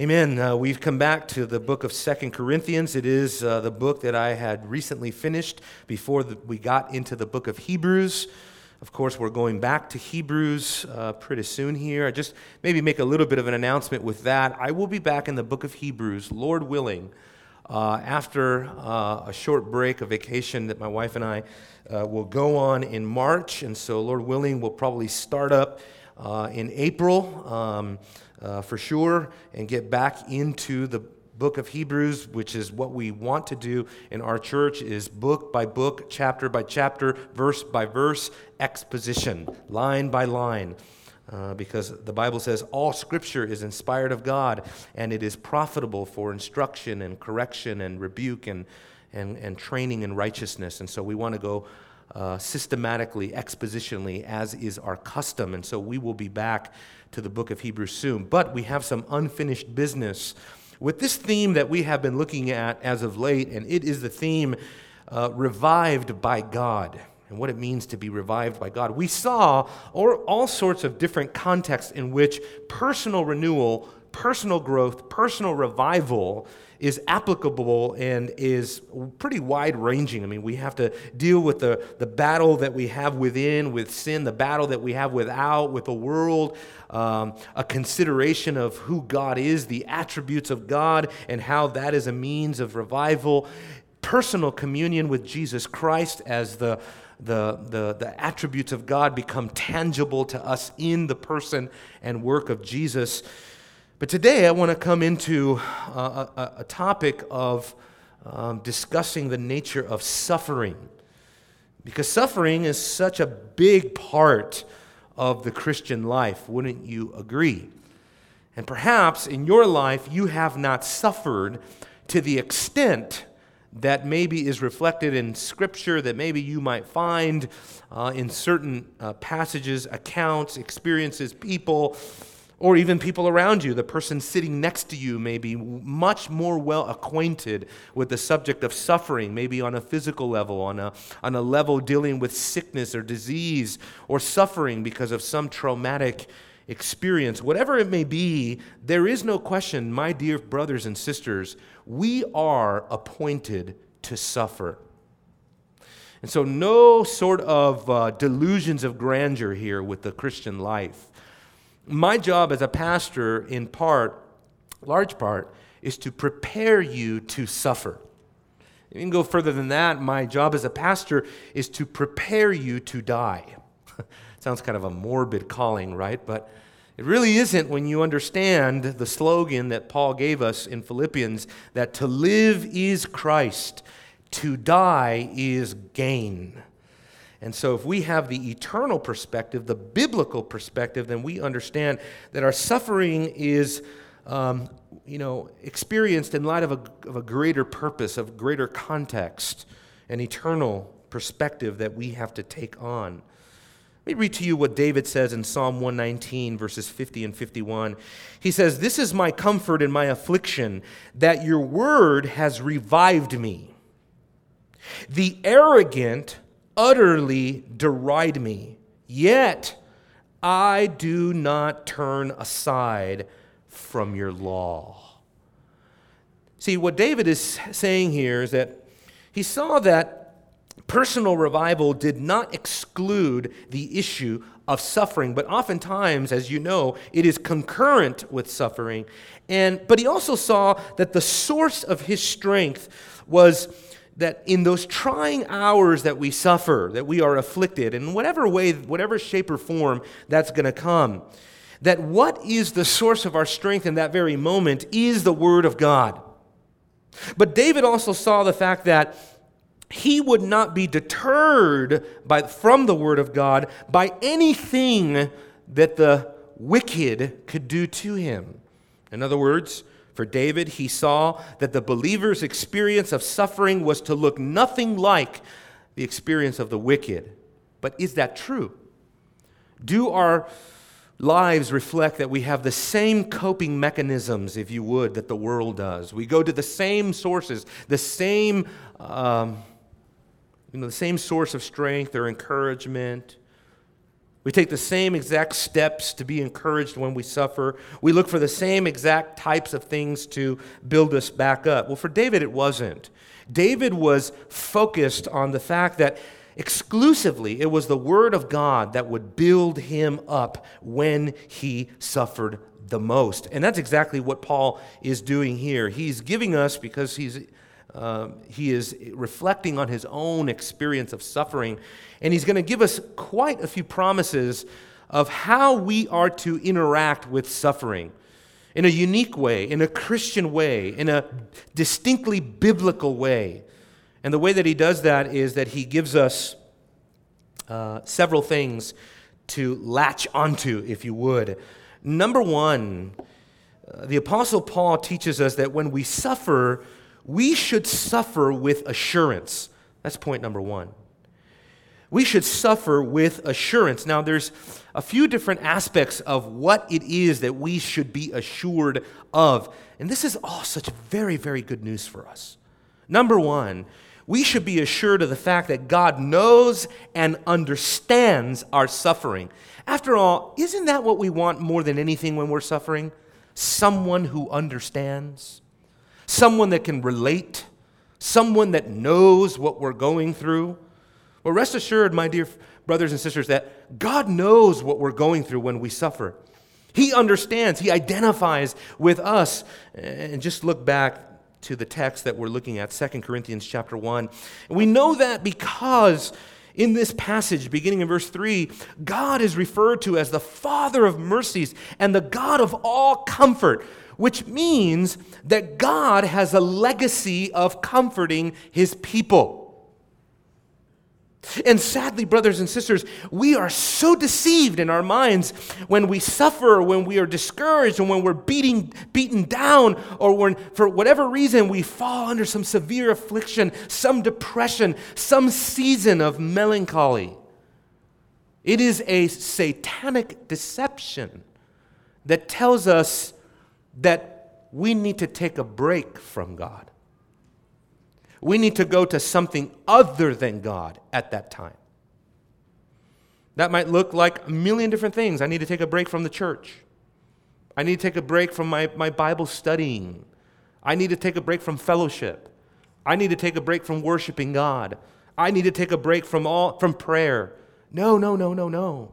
Amen. 0.00 0.38
Uh, 0.38 0.54
we've 0.54 0.78
come 0.78 0.96
back 0.96 1.26
to 1.26 1.44
the 1.44 1.58
book 1.58 1.82
of 1.82 1.92
Second 1.92 2.30
Corinthians. 2.30 2.94
It 2.94 3.04
is 3.04 3.42
uh, 3.42 3.60
the 3.62 3.72
book 3.72 4.00
that 4.02 4.14
I 4.14 4.34
had 4.34 4.64
recently 4.70 5.10
finished 5.10 5.60
before 5.88 6.22
the, 6.22 6.38
we 6.46 6.56
got 6.56 6.94
into 6.94 7.16
the 7.16 7.26
book 7.26 7.48
of 7.48 7.58
Hebrews. 7.58 8.28
Of 8.80 8.92
course, 8.92 9.18
we're 9.18 9.28
going 9.28 9.58
back 9.58 9.90
to 9.90 9.98
Hebrews 9.98 10.86
uh, 10.94 11.14
pretty 11.14 11.42
soon 11.42 11.74
here. 11.74 12.06
I 12.06 12.12
just 12.12 12.34
maybe 12.62 12.80
make 12.80 13.00
a 13.00 13.04
little 13.04 13.26
bit 13.26 13.40
of 13.40 13.48
an 13.48 13.54
announcement 13.54 14.04
with 14.04 14.22
that. 14.22 14.56
I 14.60 14.70
will 14.70 14.86
be 14.86 15.00
back 15.00 15.26
in 15.26 15.34
the 15.34 15.42
book 15.42 15.64
of 15.64 15.74
Hebrews, 15.74 16.30
Lord 16.30 16.62
willing, 16.62 17.10
uh, 17.68 18.00
after 18.04 18.66
uh, 18.78 19.24
a 19.26 19.32
short 19.32 19.68
break, 19.68 20.00
a 20.00 20.06
vacation 20.06 20.68
that 20.68 20.78
my 20.78 20.86
wife 20.86 21.16
and 21.16 21.24
I 21.24 21.42
uh, 21.92 22.06
will 22.06 22.24
go 22.24 22.56
on 22.56 22.84
in 22.84 23.04
March. 23.04 23.64
And 23.64 23.76
so, 23.76 24.00
Lord 24.00 24.20
willing, 24.22 24.60
we'll 24.60 24.70
probably 24.70 25.08
start 25.08 25.50
up 25.50 25.80
in 26.52 26.70
April. 26.72 27.52
Um, 27.52 27.98
uh, 28.42 28.62
for 28.62 28.78
sure 28.78 29.30
and 29.54 29.68
get 29.68 29.90
back 29.90 30.30
into 30.30 30.86
the 30.86 31.00
book 31.38 31.56
of 31.56 31.68
hebrews 31.68 32.26
which 32.28 32.56
is 32.56 32.72
what 32.72 32.90
we 32.90 33.10
want 33.10 33.46
to 33.46 33.56
do 33.56 33.86
in 34.10 34.20
our 34.20 34.38
church 34.38 34.82
is 34.82 35.08
book 35.08 35.52
by 35.52 35.64
book 35.64 36.10
chapter 36.10 36.48
by 36.48 36.62
chapter 36.62 37.16
verse 37.34 37.62
by 37.62 37.84
verse 37.84 38.30
exposition 38.58 39.48
line 39.68 40.08
by 40.08 40.24
line 40.24 40.74
uh, 41.30 41.54
because 41.54 41.96
the 42.04 42.12
bible 42.12 42.40
says 42.40 42.62
all 42.72 42.92
scripture 42.92 43.44
is 43.44 43.62
inspired 43.62 44.10
of 44.10 44.24
god 44.24 44.68
and 44.96 45.12
it 45.12 45.22
is 45.22 45.36
profitable 45.36 46.04
for 46.04 46.32
instruction 46.32 47.02
and 47.02 47.20
correction 47.20 47.82
and 47.82 48.00
rebuke 48.00 48.48
and, 48.48 48.66
and, 49.12 49.36
and 49.36 49.56
training 49.56 50.02
in 50.02 50.16
righteousness 50.16 50.80
and 50.80 50.90
so 50.90 51.04
we 51.04 51.14
want 51.14 51.32
to 51.32 51.40
go 51.40 51.66
uh, 52.14 52.38
systematically, 52.38 53.28
expositionally, 53.32 54.24
as 54.24 54.54
is 54.54 54.78
our 54.78 54.96
custom. 54.96 55.52
And 55.54 55.64
so 55.64 55.78
we 55.78 55.98
will 55.98 56.14
be 56.14 56.28
back 56.28 56.72
to 57.12 57.20
the 57.20 57.30
book 57.30 57.50
of 57.50 57.60
Hebrews 57.60 57.92
soon. 57.92 58.24
But 58.24 58.54
we 58.54 58.64
have 58.64 58.84
some 58.84 59.04
unfinished 59.10 59.74
business 59.74 60.34
with 60.80 60.98
this 60.98 61.16
theme 61.16 61.54
that 61.54 61.68
we 61.68 61.82
have 61.82 62.02
been 62.02 62.18
looking 62.18 62.50
at 62.50 62.80
as 62.82 63.02
of 63.02 63.18
late, 63.18 63.48
and 63.48 63.66
it 63.66 63.84
is 63.84 64.00
the 64.00 64.08
theme 64.08 64.54
uh, 65.08 65.30
revived 65.32 66.20
by 66.20 66.40
God 66.40 67.00
and 67.28 67.38
what 67.38 67.50
it 67.50 67.56
means 67.56 67.86
to 67.86 67.96
be 67.96 68.08
revived 68.08 68.58
by 68.58 68.70
God. 68.70 68.92
We 68.92 69.06
saw 69.06 69.68
all, 69.92 70.12
all 70.26 70.46
sorts 70.46 70.84
of 70.84 70.98
different 70.98 71.34
contexts 71.34 71.92
in 71.92 72.10
which 72.10 72.40
personal 72.68 73.24
renewal, 73.24 73.88
personal 74.12 74.60
growth, 74.60 75.08
personal 75.08 75.54
revival 75.54 76.46
is 76.78 77.00
applicable 77.08 77.94
and 77.98 78.32
is 78.36 78.80
pretty 79.18 79.40
wide 79.40 79.76
ranging. 79.76 80.22
I 80.22 80.26
mean, 80.26 80.42
we 80.42 80.56
have 80.56 80.76
to 80.76 80.92
deal 81.16 81.40
with 81.40 81.58
the, 81.58 81.82
the 81.98 82.06
battle 82.06 82.56
that 82.58 82.72
we 82.72 82.88
have 82.88 83.16
within, 83.16 83.72
with 83.72 83.90
sin, 83.90 84.24
the 84.24 84.32
battle 84.32 84.68
that 84.68 84.80
we 84.80 84.92
have 84.92 85.12
without, 85.12 85.72
with 85.72 85.86
the 85.86 85.92
world, 85.92 86.56
um, 86.90 87.34
a 87.56 87.64
consideration 87.64 88.56
of 88.56 88.76
who 88.76 89.02
God 89.02 89.38
is, 89.38 89.66
the 89.66 89.84
attributes 89.86 90.50
of 90.50 90.66
God, 90.66 91.10
and 91.28 91.40
how 91.40 91.66
that 91.68 91.94
is 91.94 92.06
a 92.06 92.12
means 92.12 92.60
of 92.60 92.76
revival, 92.76 93.48
personal 94.00 94.52
communion 94.52 95.08
with 95.08 95.26
Jesus 95.26 95.66
Christ 95.66 96.22
as 96.26 96.56
the 96.56 96.80
the, 97.20 97.58
the, 97.68 97.94
the 97.94 98.20
attributes 98.20 98.70
of 98.70 98.86
God 98.86 99.16
become 99.16 99.48
tangible 99.50 100.24
to 100.26 100.44
us 100.44 100.70
in 100.78 101.08
the 101.08 101.16
person 101.16 101.68
and 102.00 102.22
work 102.22 102.48
of 102.48 102.62
Jesus. 102.62 103.24
But 103.98 104.08
today 104.08 104.46
I 104.46 104.52
want 104.52 104.70
to 104.70 104.76
come 104.76 105.02
into 105.02 105.56
a, 105.56 106.28
a, 106.36 106.52
a 106.58 106.64
topic 106.64 107.24
of 107.32 107.74
um, 108.24 108.60
discussing 108.60 109.28
the 109.28 109.38
nature 109.38 109.84
of 109.84 110.02
suffering. 110.02 110.76
Because 111.82 112.08
suffering 112.08 112.64
is 112.64 112.80
such 112.80 113.18
a 113.18 113.26
big 113.26 113.96
part 113.96 114.64
of 115.16 115.42
the 115.42 115.50
Christian 115.50 116.04
life, 116.04 116.48
wouldn't 116.48 116.86
you 116.86 117.12
agree? 117.14 117.70
And 118.56 118.68
perhaps 118.68 119.26
in 119.26 119.46
your 119.46 119.66
life 119.66 120.06
you 120.08 120.26
have 120.26 120.56
not 120.56 120.84
suffered 120.84 121.60
to 122.06 122.20
the 122.20 122.38
extent 122.38 123.26
that 123.72 124.06
maybe 124.06 124.46
is 124.46 124.62
reflected 124.62 125.12
in 125.12 125.34
Scripture, 125.34 126.00
that 126.02 126.14
maybe 126.14 126.40
you 126.40 126.60
might 126.60 126.86
find 126.86 127.48
uh, 127.90 128.12
in 128.14 128.30
certain 128.30 128.86
uh, 129.00 129.14
passages, 129.14 129.88
accounts, 129.90 130.56
experiences, 130.56 131.32
people 131.32 131.96
or 132.60 132.76
even 132.76 132.98
people 132.98 133.28
around 133.28 133.62
you. 133.62 133.74
The 133.74 133.84
person 133.84 134.20
sitting 134.20 134.60
next 134.60 134.84
to 134.90 134.96
you 134.96 135.18
may 135.18 135.38
be 135.38 135.54
much 135.56 136.28
more 136.28 136.58
well 136.58 136.88
acquainted 136.88 137.68
with 137.94 138.08
the 138.08 138.16
subject 138.16 138.64
of 138.64 138.72
suffering, 138.72 139.34
maybe 139.34 139.60
on 139.60 139.74
a 139.74 139.80
physical 139.80 140.28
level, 140.28 140.60
on 140.60 140.78
a, 140.78 140.92
on 141.22 141.34
a 141.34 141.42
level 141.42 141.78
dealing 141.78 142.18
with 142.18 142.36
sickness 142.36 142.94
or 142.94 143.02
disease 143.02 143.78
or 144.08 144.18
suffering 144.18 144.82
because 144.82 145.12
of 145.12 145.22
some 145.22 145.48
traumatic 145.48 146.26
experience. 146.66 147.42
Whatever 147.42 147.78
it 147.78 147.88
may 147.88 148.04
be, 148.04 148.60
there 148.84 149.06
is 149.06 149.24
no 149.24 149.38
question, 149.38 149.92
my 149.92 150.12
dear 150.12 150.38
brothers 150.38 150.84
and 150.84 150.98
sisters, 150.98 151.56
we 151.86 152.24
are 152.34 152.84
appointed 152.90 153.76
to 154.02 154.16
suffer. 154.16 154.78
And 156.20 156.30
so, 156.30 156.42
no 156.42 157.04
sort 157.04 157.40
of 157.42 157.88
uh, 157.88 158.10
delusions 158.10 158.82
of 158.82 158.98
grandeur 158.98 159.54
here 159.54 159.80
with 159.80 160.02
the 160.02 160.10
Christian 160.10 160.58
life 160.58 161.07
my 161.88 162.18
job 162.18 162.52
as 162.52 162.62
a 162.62 162.68
pastor, 162.68 163.46
in 163.46 163.66
part, 163.66 164.24
large 164.82 165.18
part, 165.18 165.54
is 165.82 165.98
to 165.98 166.12
prepare 166.12 166.80
you 166.80 167.20
to 167.20 167.46
suffer. 167.46 168.00
You 168.92 169.00
can 169.00 169.10
go 169.10 169.22
further 169.22 169.52
than 169.52 169.68
that. 169.68 170.00
My 170.00 170.24
job 170.26 170.54
as 170.54 170.64
a 170.64 170.70
pastor 170.70 171.26
is 171.54 171.68
to 171.70 171.84
prepare 171.84 172.52
you 172.52 172.80
to 172.80 173.02
die. 173.02 173.56
Sounds 174.40 174.62
kind 174.62 174.76
of 174.76 174.84
a 174.84 174.90
morbid 174.90 175.48
calling, 175.48 175.94
right? 175.94 176.24
But 176.24 176.48
it 176.96 177.04
really 177.04 177.36
isn't 177.36 177.68
when 177.68 177.86
you 177.86 178.02
understand 178.02 178.82
the 178.82 179.06
slogan 179.06 179.68
that 179.68 179.88
Paul 179.88 180.14
gave 180.14 180.42
us 180.42 180.66
in 180.66 180.82
Philippians 180.82 181.46
that 181.74 181.94
to 181.94 182.06
live 182.06 182.64
is 182.66 183.06
Christ, 183.06 183.82
to 184.32 184.56
die 184.56 185.30
is 185.34 185.74
gain. 185.92 186.62
And 187.40 187.54
so, 187.54 187.74
if 187.74 187.84
we 187.84 188.02
have 188.02 188.28
the 188.28 188.50
eternal 188.50 188.98
perspective, 188.98 189.66
the 189.66 189.76
biblical 189.76 190.42
perspective, 190.42 191.06
then 191.06 191.22
we 191.22 191.40
understand 191.40 192.00
that 192.32 192.42
our 192.42 192.52
suffering 192.52 193.26
is, 193.36 193.82
um, 194.26 194.68
you 195.06 195.18
know, 195.18 195.48
experienced 195.62 196.34
in 196.34 196.42
light 196.42 196.64
of 196.64 196.72
a, 196.72 196.80
of 197.08 197.14
a 197.14 197.22
greater 197.22 197.64
purpose, 197.64 198.18
of 198.18 198.36
greater 198.36 198.66
context, 198.66 199.66
an 200.08 200.20
eternal 200.20 200.92
perspective 201.10 201.78
that 201.78 201.94
we 201.94 202.10
have 202.10 202.34
to 202.34 202.42
take 202.42 202.80
on. 202.82 203.22
Let 204.04 204.16
me 204.16 204.20
read 204.22 204.32
to 204.34 204.44
you 204.44 204.56
what 204.56 204.74
David 204.74 205.06
says 205.06 205.32
in 205.32 205.44
Psalm 205.44 205.80
119, 205.80 206.58
verses 206.58 206.88
50 206.88 207.24
and 207.24 207.36
51. 207.36 207.94
He 208.40 208.50
says, 208.50 208.80
This 208.80 208.98
is 208.98 209.14
my 209.14 209.30
comfort 209.30 209.80
in 209.80 209.92
my 209.92 210.06
affliction, 210.06 210.82
that 211.14 211.44
your 211.44 211.60
word 211.60 212.26
has 212.26 212.60
revived 212.60 213.38
me. 213.38 213.74
The 215.08 215.38
arrogant 215.44 216.38
utterly 216.78 217.64
deride 217.76 218.40
me. 218.40 218.78
Yet 219.08 219.76
I 220.42 220.86
do 220.86 221.34
not 221.34 221.86
turn 221.86 222.30
aside 222.38 223.26
from 223.66 224.14
your 224.14 224.32
law. 224.32 225.18
See, 226.60 226.76
what 226.76 226.96
David 226.96 227.26
is 227.26 227.58
saying 227.72 228.12
here 228.12 228.42
is 228.42 228.52
that 228.52 228.84
he 229.32 229.42
saw 229.42 229.78
that 229.80 230.34
personal 230.86 231.36
revival 231.36 231.92
did 231.92 232.20
not 232.20 232.54
exclude 232.54 233.52
the 233.70 233.98
issue 233.98 234.42
of 234.66 234.80
suffering, 234.80 235.34
but 235.34 235.46
oftentimes, 235.46 236.30
as 236.30 236.50
you 236.50 236.58
know, 236.58 236.96
it 237.12 237.24
is 237.26 237.38
concurrent 237.38 238.30
with 238.30 238.50
suffering. 238.50 239.04
And, 239.48 239.80
but 239.88 239.98
he 239.98 240.06
also 240.06 240.36
saw 240.36 240.74
that 240.96 241.12
the 241.12 241.20
source 241.20 241.82
of 241.82 242.02
his 242.02 242.22
strength 242.22 242.88
was 243.26 243.66
that 244.18 244.42
in 244.46 244.64
those 244.64 244.84
trying 244.84 245.46
hours 245.46 246.02
that 246.02 246.18
we 246.18 246.30
suffer, 246.30 246.90
that 246.92 247.06
we 247.06 247.20
are 247.20 247.36
afflicted, 247.36 247.94
in 247.94 248.12
whatever 248.12 248.46
way, 248.46 248.72
whatever 248.72 249.18
shape 249.18 249.50
or 249.50 249.56
form 249.56 250.02
that's 250.28 250.50
going 250.50 250.64
to 250.64 250.72
come, 250.72 251.22
that 251.80 252.00
what 252.00 252.44
is 252.44 252.72
the 252.72 252.84
source 252.84 253.24
of 253.24 253.36
our 253.36 253.46
strength 253.46 253.86
in 253.86 253.94
that 253.94 254.12
very 254.12 254.36
moment 254.36 254.84
is 254.92 255.22
the 255.22 255.32
Word 255.32 255.64
of 255.64 255.76
God. 255.76 256.20
But 257.36 257.54
David 257.54 257.84
also 257.84 258.12
saw 258.12 258.42
the 258.42 258.52
fact 258.52 258.84
that 258.84 259.16
he 259.90 260.20
would 260.20 260.42
not 260.42 260.74
be 260.74 260.86
deterred 260.86 262.04
by, 262.26 262.42
from 262.42 262.86
the 262.86 262.94
Word 262.94 263.20
of 263.20 263.32
God 263.32 263.68
by 263.88 264.12
anything 264.20 265.30
that 265.68 265.96
the 265.96 266.34
wicked 266.56 267.46
could 267.46 267.68
do 267.68 267.86
to 267.86 268.14
him. 268.14 268.60
In 269.12 269.22
other 269.22 269.38
words, 269.38 269.84
for 270.18 270.26
David, 270.26 270.66
he 270.66 270.88
saw 270.88 271.40
that 271.60 271.72
the 271.72 271.80
believer's 271.80 272.42
experience 272.42 273.12
of 273.12 273.22
suffering 273.22 273.84
was 273.84 274.00
to 274.00 274.16
look 274.16 274.36
nothing 274.36 274.96
like 274.96 275.42
the 275.94 276.02
experience 276.02 276.58
of 276.58 276.70
the 276.70 276.78
wicked. 276.78 277.30
But 277.80 277.94
is 278.00 278.14
that 278.14 278.34
true? 278.34 278.76
Do 279.84 280.10
our 280.10 280.48
lives 281.20 281.70
reflect 281.70 282.18
that 282.18 282.30
we 282.30 282.40
have 282.40 282.64
the 282.64 282.72
same 282.72 283.30
coping 283.30 283.78
mechanisms, 283.78 284.56
if 284.56 284.72
you 284.72 284.82
would, 284.82 285.14
that 285.14 285.28
the 285.28 285.36
world 285.36 285.76
does? 285.76 286.12
We 286.12 286.26
go 286.26 286.42
to 286.42 286.52
the 286.52 286.64
same 286.64 287.12
sources, 287.12 287.64
the 287.86 287.96
same, 287.96 288.66
um, 288.98 289.62
you 290.72 290.80
know, 290.80 290.86
the 290.86 290.92
same 290.92 291.16
source 291.16 291.54
of 291.54 291.62
strength 291.62 292.16
or 292.16 292.26
encouragement. 292.26 293.36
We 294.48 294.52
take 294.52 294.70
the 294.70 294.78
same 294.78 295.14
exact 295.14 295.54
steps 295.56 296.14
to 296.14 296.24
be 296.24 296.40
encouraged 296.40 296.96
when 296.96 297.12
we 297.12 297.22
suffer. 297.22 297.76
We 298.00 298.12
look 298.12 298.28
for 298.28 298.38
the 298.38 298.48
same 298.48 298.86
exact 298.86 299.38
types 299.38 299.74
of 299.74 299.84
things 299.84 300.26
to 300.28 300.56
build 300.88 301.12
us 301.12 301.28
back 301.28 301.66
up. 301.66 301.86
Well, 301.86 301.96
for 301.96 302.08
David, 302.08 302.40
it 302.40 302.50
wasn't. 302.50 303.10
David 303.52 303.92
was 303.92 304.32
focused 304.48 305.28
on 305.28 305.50
the 305.50 305.60
fact 305.60 305.98
that 305.98 306.16
exclusively 306.56 307.60
it 307.60 307.70
was 307.70 307.88
the 307.88 307.98
Word 307.98 308.32
of 308.32 308.48
God 308.48 308.94
that 308.94 309.06
would 309.06 309.36
build 309.36 309.80
him 309.80 310.18
up 310.26 310.64
when 310.80 311.34
he 311.46 311.90
suffered 311.98 312.58
the 312.86 312.98
most. 312.98 313.48
And 313.52 313.62
that's 313.62 313.78
exactly 313.78 314.18
what 314.18 314.40
Paul 314.40 314.80
is 315.02 315.20
doing 315.20 315.58
here. 315.58 315.90
He's 315.90 316.22
giving 316.22 316.54
us, 316.54 316.78
because 316.78 317.16
he's, 317.16 317.40
uh, 317.94 318.28
he 318.48 318.70
is 318.70 318.96
reflecting 319.12 319.78
on 319.78 319.88
his 319.88 320.04
own 320.06 320.48
experience 320.48 321.12
of 321.12 321.22
suffering, 321.22 321.78
and 322.20 322.32
he's 322.32 322.44
going 322.44 322.56
to 322.56 322.62
give 322.62 322.82
us 322.82 323.00
quite 323.16 323.62
a 323.62 323.66
few 323.66 323.84
promises 323.84 324.66
of 325.10 325.28
how 325.28 325.74
we 325.74 326.06
are 326.08 326.28
to 326.28 326.58
interact 326.58 327.28
with 327.28 327.48
suffering 327.48 328.12
in 328.74 328.84
a 328.84 328.88
unique 328.88 329.36
way, 329.36 329.68
in 329.68 329.80
a 329.80 329.88
Christian 329.88 330.52
way, 330.52 330.90
in 330.90 331.08
a 331.08 331.24
distinctly 331.74 332.40
biblical 332.40 333.16
way. 333.16 333.64
And 334.22 334.34
the 334.34 334.38
way 334.38 334.52
that 334.52 334.66
he 334.66 334.74
does 334.74 335.02
that 335.02 335.34
is 335.34 335.54
that 335.54 335.68
he 335.68 335.84
gives 335.84 336.14
us 336.14 336.54
uh, 337.68 338.00
several 338.04 338.42
things 338.42 338.94
to 339.48 339.76
latch 339.76 340.28
onto, 340.34 340.84
if 340.86 341.04
you 341.04 341.14
would. 341.14 341.58
Number 342.04 342.42
one, 342.42 343.12
uh, 343.92 344.06
the 344.06 344.16
Apostle 344.16 344.60
Paul 344.60 344.98
teaches 344.98 345.40
us 345.40 345.54
that 345.54 345.72
when 345.72 345.90
we 345.90 346.02
suffer, 346.02 346.84
we 347.28 347.54
should 347.54 347.86
suffer 347.86 348.50
with 348.50 348.88
assurance. 348.88 349.68
That's 350.02 350.16
point 350.16 350.42
number 350.42 350.60
one. 350.60 350.88
We 352.10 352.24
should 352.24 352.44
suffer 352.44 353.02
with 353.02 353.46
assurance. 353.46 354.06
Now, 354.06 354.22
there's 354.22 354.50
a 354.94 355.02
few 355.02 355.28
different 355.28 355.62
aspects 355.62 356.20
of 356.20 356.46
what 356.46 356.90
it 356.90 357.02
is 357.02 357.40
that 357.40 357.54
we 357.54 357.78
should 357.78 358.14
be 358.14 358.32
assured 358.32 359.04
of. 359.34 359.72
And 360.00 360.08
this 360.08 360.24
is 360.24 360.36
all 360.42 360.64
such 360.64 360.88
very, 361.10 361.36
very 361.36 361.60
good 361.60 361.84
news 361.84 362.06
for 362.06 362.26
us. 362.26 362.56
Number 363.08 363.38
one, 363.38 363.84
we 364.26 364.42
should 364.42 364.64
be 364.64 364.80
assured 364.80 365.20
of 365.20 365.28
the 365.28 365.36
fact 365.36 365.68
that 365.68 365.86
God 365.86 366.18
knows 366.18 366.88
and 367.14 367.36
understands 367.46 368.64
our 368.72 368.88
suffering. 368.88 369.50
After 369.86 370.16
all, 370.16 370.54
isn't 370.56 370.86
that 370.86 371.04
what 371.04 371.18
we 371.18 371.28
want 371.28 371.60
more 371.60 371.82
than 371.82 371.98
anything 371.98 372.36
when 372.36 372.48
we're 372.48 372.62
suffering? 372.62 373.12
Someone 373.52 374.24
who 374.24 374.48
understands, 374.48 375.60
someone 376.28 376.70
that 376.70 376.84
can 376.84 377.00
relate, 377.02 377.64
someone 378.18 378.72
that 378.72 378.88
knows 378.88 379.58
what 379.58 379.80
we're 379.80 379.92
going 379.92 380.34
through. 380.34 380.78
Well, 381.42 381.54
rest 381.54 381.74
assured, 381.74 382.12
my 382.12 382.28
dear 382.28 382.46
brothers 382.86 383.10
and 383.10 383.20
sisters, 383.20 383.46
that 383.48 383.98
God 383.98 384.28
knows 384.28 384.82
what 384.82 385.00
we're 385.00 385.10
going 385.10 385.42
through 385.42 385.60
when 385.60 385.80
we 385.80 385.88
suffer. 385.88 386.34
He 386.92 387.14
understands, 387.14 387.80
He 387.80 387.90
identifies 387.90 388.76
with 388.98 389.18
us. 389.18 389.64
And 389.94 390.42
just 390.42 390.64
look 390.64 390.84
back 390.84 391.20
to 391.62 391.74
the 391.74 391.84
text 391.84 392.24
that 392.24 392.36
we're 392.36 392.48
looking 392.48 392.78
at, 392.78 392.90
2 392.90 393.08
Corinthians 393.22 393.66
chapter 393.66 393.96
1. 393.96 394.28
And 394.68 394.76
we 394.76 394.86
know 394.86 395.14
that 395.14 395.42
because 395.42 396.32
in 396.74 396.92
this 396.92 397.12
passage, 397.16 397.70
beginning 397.70 398.02
in 398.02 398.08
verse 398.08 398.28
3, 398.28 398.70
God 399.02 399.40
is 399.40 399.56
referred 399.56 400.02
to 400.02 400.18
as 400.18 400.30
the 400.30 400.40
Father 400.40 401.06
of 401.06 401.18
mercies 401.18 401.74
and 401.98 402.14
the 402.14 402.20
God 402.20 402.60
of 402.60 402.74
all 402.84 403.16
comfort, 403.16 403.84
which 404.18 404.46
means 404.46 405.16
that 405.44 405.78
God 405.78 406.24
has 406.24 406.52
a 406.52 406.60
legacy 406.60 407.52
of 407.54 407.80
comforting 407.80 408.52
his 408.70 408.94
people. 408.96 409.64
And 411.64 411.80
sadly, 411.80 412.24
brothers 412.24 412.58
and 412.58 412.68
sisters, 412.68 413.04
we 413.30 413.54
are 413.54 413.70
so 413.70 414.16
deceived 414.16 414.80
in 414.80 414.90
our 414.90 415.04
minds 415.04 415.52
when 415.86 416.08
we 416.08 416.18
suffer, 416.18 416.82
when 416.82 417.04
we 417.04 417.18
are 417.18 417.26
discouraged, 417.26 418.00
and 418.00 418.10
when 418.10 418.22
we're 418.22 418.34
beating, 418.34 418.92
beaten 419.12 419.44
down, 419.44 420.02
or 420.18 420.34
when, 420.36 420.56
for 420.74 420.88
whatever 420.88 421.28
reason, 421.28 421.68
we 421.68 421.80
fall 421.80 422.28
under 422.28 422.44
some 422.44 422.64
severe 422.64 423.12
affliction, 423.12 423.70
some 423.86 424.20
depression, 424.20 424.96
some 425.14 425.48
season 425.48 426.20
of 426.20 426.40
melancholy. 426.40 427.36
It 428.64 428.80
is 428.80 429.02
a 429.06 429.28
satanic 429.28 430.48
deception 430.48 431.44
that 432.26 432.48
tells 432.48 432.88
us 432.88 433.32
that 434.00 434.68
we 434.72 434.94
need 434.94 435.18
to 435.18 435.26
take 435.26 435.58
a 435.58 435.64
break 435.64 436.18
from 436.18 436.56
God. 436.56 436.90
We 438.40 438.58
need 438.58 438.76
to 438.76 438.84
go 438.84 439.04
to 439.04 439.18
something 439.18 439.70
other 439.86 440.34
than 440.34 440.60
God 440.60 441.00
at 441.12 441.30
that 441.32 441.50
time. 441.50 441.76
That 443.56 443.72
might 443.72 443.88
look 443.88 444.12
like 444.12 444.46
a 444.46 444.50
million 444.50 444.90
different 444.90 445.14
things. 445.14 445.42
I 445.42 445.46
need 445.46 445.58
to 445.58 445.66
take 445.66 445.80
a 445.80 445.86
break 445.86 446.08
from 446.08 446.22
the 446.22 446.28
church. 446.30 446.76
I 447.76 447.82
need 447.82 447.98
to 447.98 448.02
take 448.02 448.16
a 448.16 448.22
break 448.22 448.52
from 448.52 448.68
my, 448.68 448.88
my 448.94 449.10
Bible 449.10 449.46
studying. 449.46 450.24
I 450.82 450.94
need 450.94 451.10
to 451.10 451.16
take 451.16 451.36
a 451.36 451.40
break 451.40 451.60
from 451.60 451.76
fellowship. 451.76 452.48
I 453.04 453.16
need 453.16 453.30
to 453.30 453.36
take 453.36 453.56
a 453.56 453.60
break 453.60 453.84
from 453.84 454.02
worshiping 454.02 454.52
God. 454.52 454.98
I 455.36 455.50
need 455.50 455.62
to 455.62 455.70
take 455.70 455.90
a 455.90 455.96
break 455.96 456.24
from 456.24 456.46
all 456.46 456.78
from 456.78 456.94
prayer. 456.94 457.54
No, 457.90 458.18
no, 458.18 458.36
no, 458.36 458.54
no, 458.54 458.68
no. 458.68 459.12